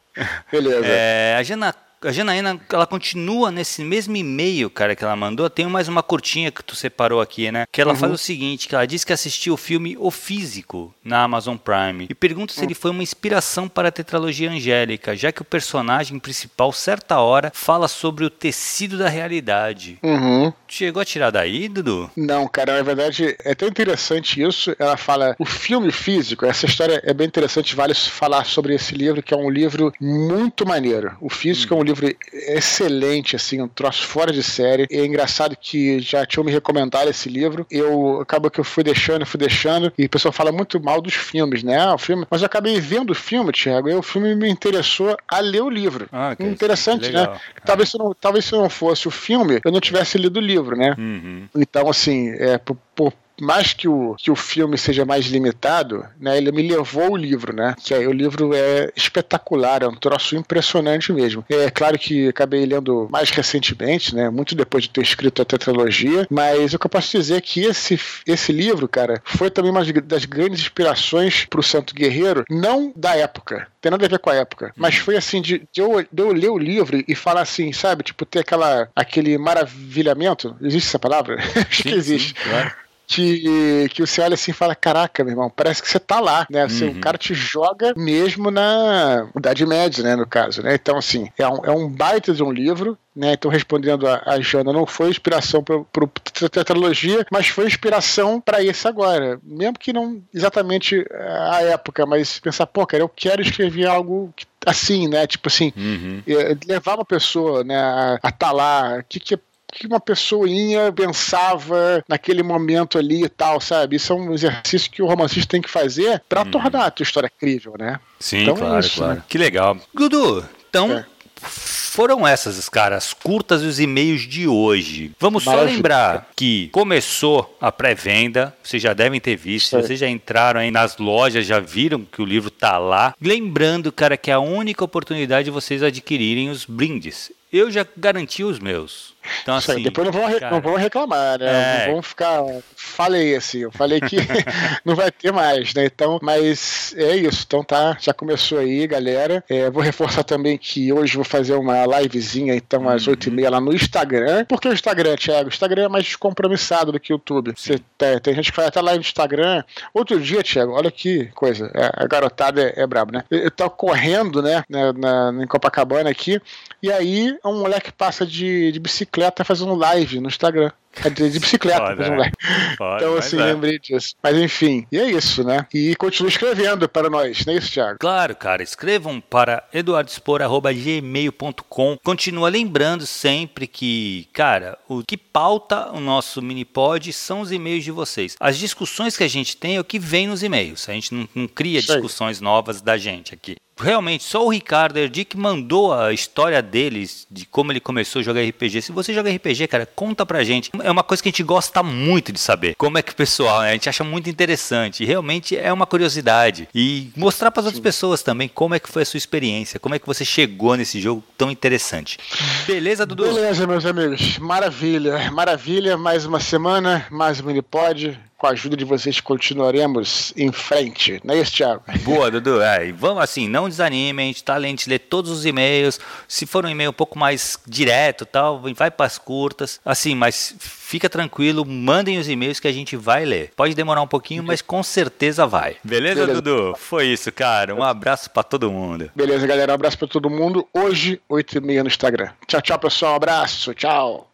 [0.52, 0.86] Beleza.
[0.86, 1.74] É, a Jana
[2.04, 5.50] a Janaína, ela continua nesse mesmo e-mail, cara, que ela mandou.
[5.50, 7.66] Tem mais uma curtinha que tu separou aqui, né?
[7.72, 8.00] Que ela uhum.
[8.00, 12.08] faz o seguinte, que ela diz que assistiu o filme O Físico na Amazon Prime
[12.10, 12.66] e pergunta se uhum.
[12.66, 17.52] ele foi uma inspiração para a tetralogia angélica, já que o personagem principal, certa hora,
[17.54, 19.98] fala sobre o tecido da realidade.
[20.02, 20.54] Uhum.
[20.70, 22.10] Chegou a tirar daí, Dudu?
[22.16, 24.76] Não, cara, na verdade é tão interessante isso.
[24.78, 29.22] Ela fala o filme físico, essa história é bem interessante, vale falar sobre esse livro,
[29.24, 31.18] que é um livro muito maneiro.
[31.20, 31.78] O físico hum.
[31.78, 34.88] é um livro excelente, assim, um troço fora de série.
[34.90, 37.66] E é engraçado que já tinham me recomendado esse livro.
[37.70, 41.14] Eu acabo que eu fui deixando, fui deixando, e o pessoal fala muito mal dos
[41.14, 41.80] filmes, né?
[41.80, 45.18] Ah, o filme, mas eu acabei vendo o filme, Thiago, e o filme me interessou
[45.28, 46.08] a ler o livro.
[46.12, 46.48] Ah, okay.
[46.48, 47.28] Interessante, né?
[47.66, 50.59] Talvez se, não, talvez se não fosse o filme, eu não tivesse lido o livro,
[50.76, 50.96] né?
[50.98, 51.48] Uhum.
[51.56, 56.38] Então, assim, é, por, por mais que o, que o filme seja mais limitado, né,
[56.38, 57.76] ele me levou o livro, né?
[57.84, 61.44] Que aí o livro é espetacular, é um troço impressionante mesmo.
[61.50, 64.30] É claro que acabei lendo mais recentemente, né?
[64.30, 67.64] Muito depois de ter escrito a tetralogia, mas o que eu posso dizer é que
[67.64, 72.92] esse, esse livro, cara, foi também uma das grandes inspirações para o Santo Guerreiro, não
[72.96, 76.06] da época, tem nada a ver com a época, mas foi assim de, de, eu,
[76.12, 80.88] de eu ler o livro e falar assim, sabe, tipo ter aquela aquele maravilhamento, existe
[80.88, 81.38] essa palavra?
[81.70, 82.30] Acho que existe.
[82.30, 86.00] Sim, claro que, que você olha assim e fala: Caraca, meu irmão, parece que você
[86.00, 86.62] tá lá, né?
[86.62, 86.98] Assim, uhum.
[86.98, 90.16] O cara te joga mesmo na Idade Média, né?
[90.16, 90.76] No caso, né?
[90.76, 92.98] Então, assim, é um, é um baita de um livro.
[93.16, 98.40] Né, então, respondendo a, a Jana, não foi inspiração para a tetralogia, mas foi inspiração
[98.40, 99.38] para esse agora.
[99.44, 101.06] Mesmo que não exatamente
[101.52, 104.34] a época, mas pensar, pô, cara, eu quero escrever algo
[104.66, 105.28] assim, né?
[105.28, 106.24] Tipo assim, uhum.
[106.26, 109.38] Eh, levar uma pessoa né, a estar tá lá, o que, que
[109.72, 113.96] que uma pessoinha pensava naquele momento ali e tal, sabe?
[113.96, 116.52] Isso é um exercício que o romancista tem que fazer para hum.
[116.52, 118.00] tornar a tua história crível, né?
[118.20, 119.16] Sim, então, claro, é isso, claro.
[119.16, 119.24] Né?
[119.28, 119.78] Que legal.
[119.94, 120.92] Dudu, então.
[120.92, 121.06] É.
[121.42, 125.12] Foram essas, caras, curtas e os e-mails de hoje.
[125.20, 125.70] Vamos Maravilha.
[125.70, 130.70] só lembrar que começou a pré-venda, vocês já devem ter visto, vocês já entraram aí
[130.70, 133.16] nas lojas, já viram que o livro tá lá.
[133.22, 137.32] Lembrando, cara, que é a única oportunidade de vocês adquirirem os brindes.
[137.52, 139.16] Eu já garanti os meus.
[139.42, 141.84] Então, assim, depois não vão, cara, não vão reclamar, né?
[141.84, 141.86] É...
[141.86, 142.42] Não vão ficar.
[142.76, 144.18] Falei assim, eu falei que
[144.84, 145.86] não vai ter mais, né?
[145.86, 147.44] Então, mas é isso.
[147.46, 149.44] Então tá, já começou aí, galera.
[149.50, 153.14] É, vou reforçar também que hoje vou fazer uma livezinha, então, às uhum.
[153.14, 154.46] 8h30 lá no Instagram.
[154.46, 155.46] Por que o Instagram, Thiago?
[155.46, 157.54] O Instagram é mais descompromissado do que o YouTube.
[157.56, 159.64] Você, tem, tem, gente que faz até live no Instagram.
[159.94, 161.72] Outro dia, Thiago, olha que coisa.
[161.76, 163.24] É, a garotada é, é brabo, né?
[163.30, 166.42] Eu, eu tava correndo, né, na, na, em Copacabana aqui,
[166.82, 169.09] e aí um moleque passa de, de bicicleta
[169.44, 170.72] fazendo live no Instagram.
[171.04, 172.32] É de, bicicleta, Foda, live.
[172.78, 173.46] Foda, então, assim, é.
[173.46, 174.14] lembrei disso.
[174.22, 175.66] Mas enfim, e é isso, né?
[175.74, 178.00] E continue escrevendo para nós, não é isso, Thiago?
[178.00, 178.62] Claro, cara.
[178.64, 181.98] Escrevam para eduardospor.gmail.com.
[182.04, 187.84] Continua lembrando sempre que, cara, o que pauta o nosso mini pod são os e-mails
[187.84, 188.36] de vocês.
[188.40, 190.90] As discussões que a gente tem é o que vem nos e-mails.
[190.90, 195.36] A gente não, não cria discussões novas da gente aqui realmente só o Ricardo Erdic
[195.36, 198.82] mandou a história deles, de como ele começou a jogar RPG.
[198.82, 200.70] Se você joga RPG, cara, conta pra gente.
[200.82, 202.76] É uma coisa que a gente gosta muito de saber.
[202.76, 203.70] Como é que o pessoal, né?
[203.70, 205.04] a gente acha muito interessante.
[205.04, 206.68] E realmente é uma curiosidade.
[206.74, 209.96] E mostrar para as outras pessoas também como é que foi a sua experiência, como
[209.96, 212.18] é que você chegou nesse jogo tão interessante.
[212.66, 213.24] Beleza, Dudu?
[213.24, 214.38] Beleza, meus amigos.
[214.40, 215.98] Maravilha, maravilha.
[215.98, 221.20] Mais uma semana, mais um Minipod com a ajuda de vocês continuaremos em frente.
[221.24, 221.84] Não é isso, Thiago?
[222.04, 222.62] Boa, Dudu.
[222.62, 226.00] É, e vamos assim, não desanime, a gente tá além de ler todos os e-mails.
[226.28, 229.82] Se for um e-mail um pouco mais direto tal, vai para as curtas.
[229.84, 233.52] Assim, mas fica tranquilo, mandem os e-mails que a gente vai ler.
[233.56, 235.76] Pode demorar um pouquinho, mas com certeza vai.
[235.84, 236.42] Beleza, Beleza.
[236.42, 236.76] Dudu?
[236.78, 237.76] Foi isso, cara.
[237.76, 239.12] Um abraço para todo mundo.
[239.14, 239.74] Beleza, galera.
[239.74, 240.66] Um abraço para todo mundo.
[240.74, 242.30] Hoje, 8h30 no Instagram.
[242.48, 243.14] Tchau, tchau, pessoal.
[243.14, 243.74] Um abraço.
[243.74, 244.28] Tchau.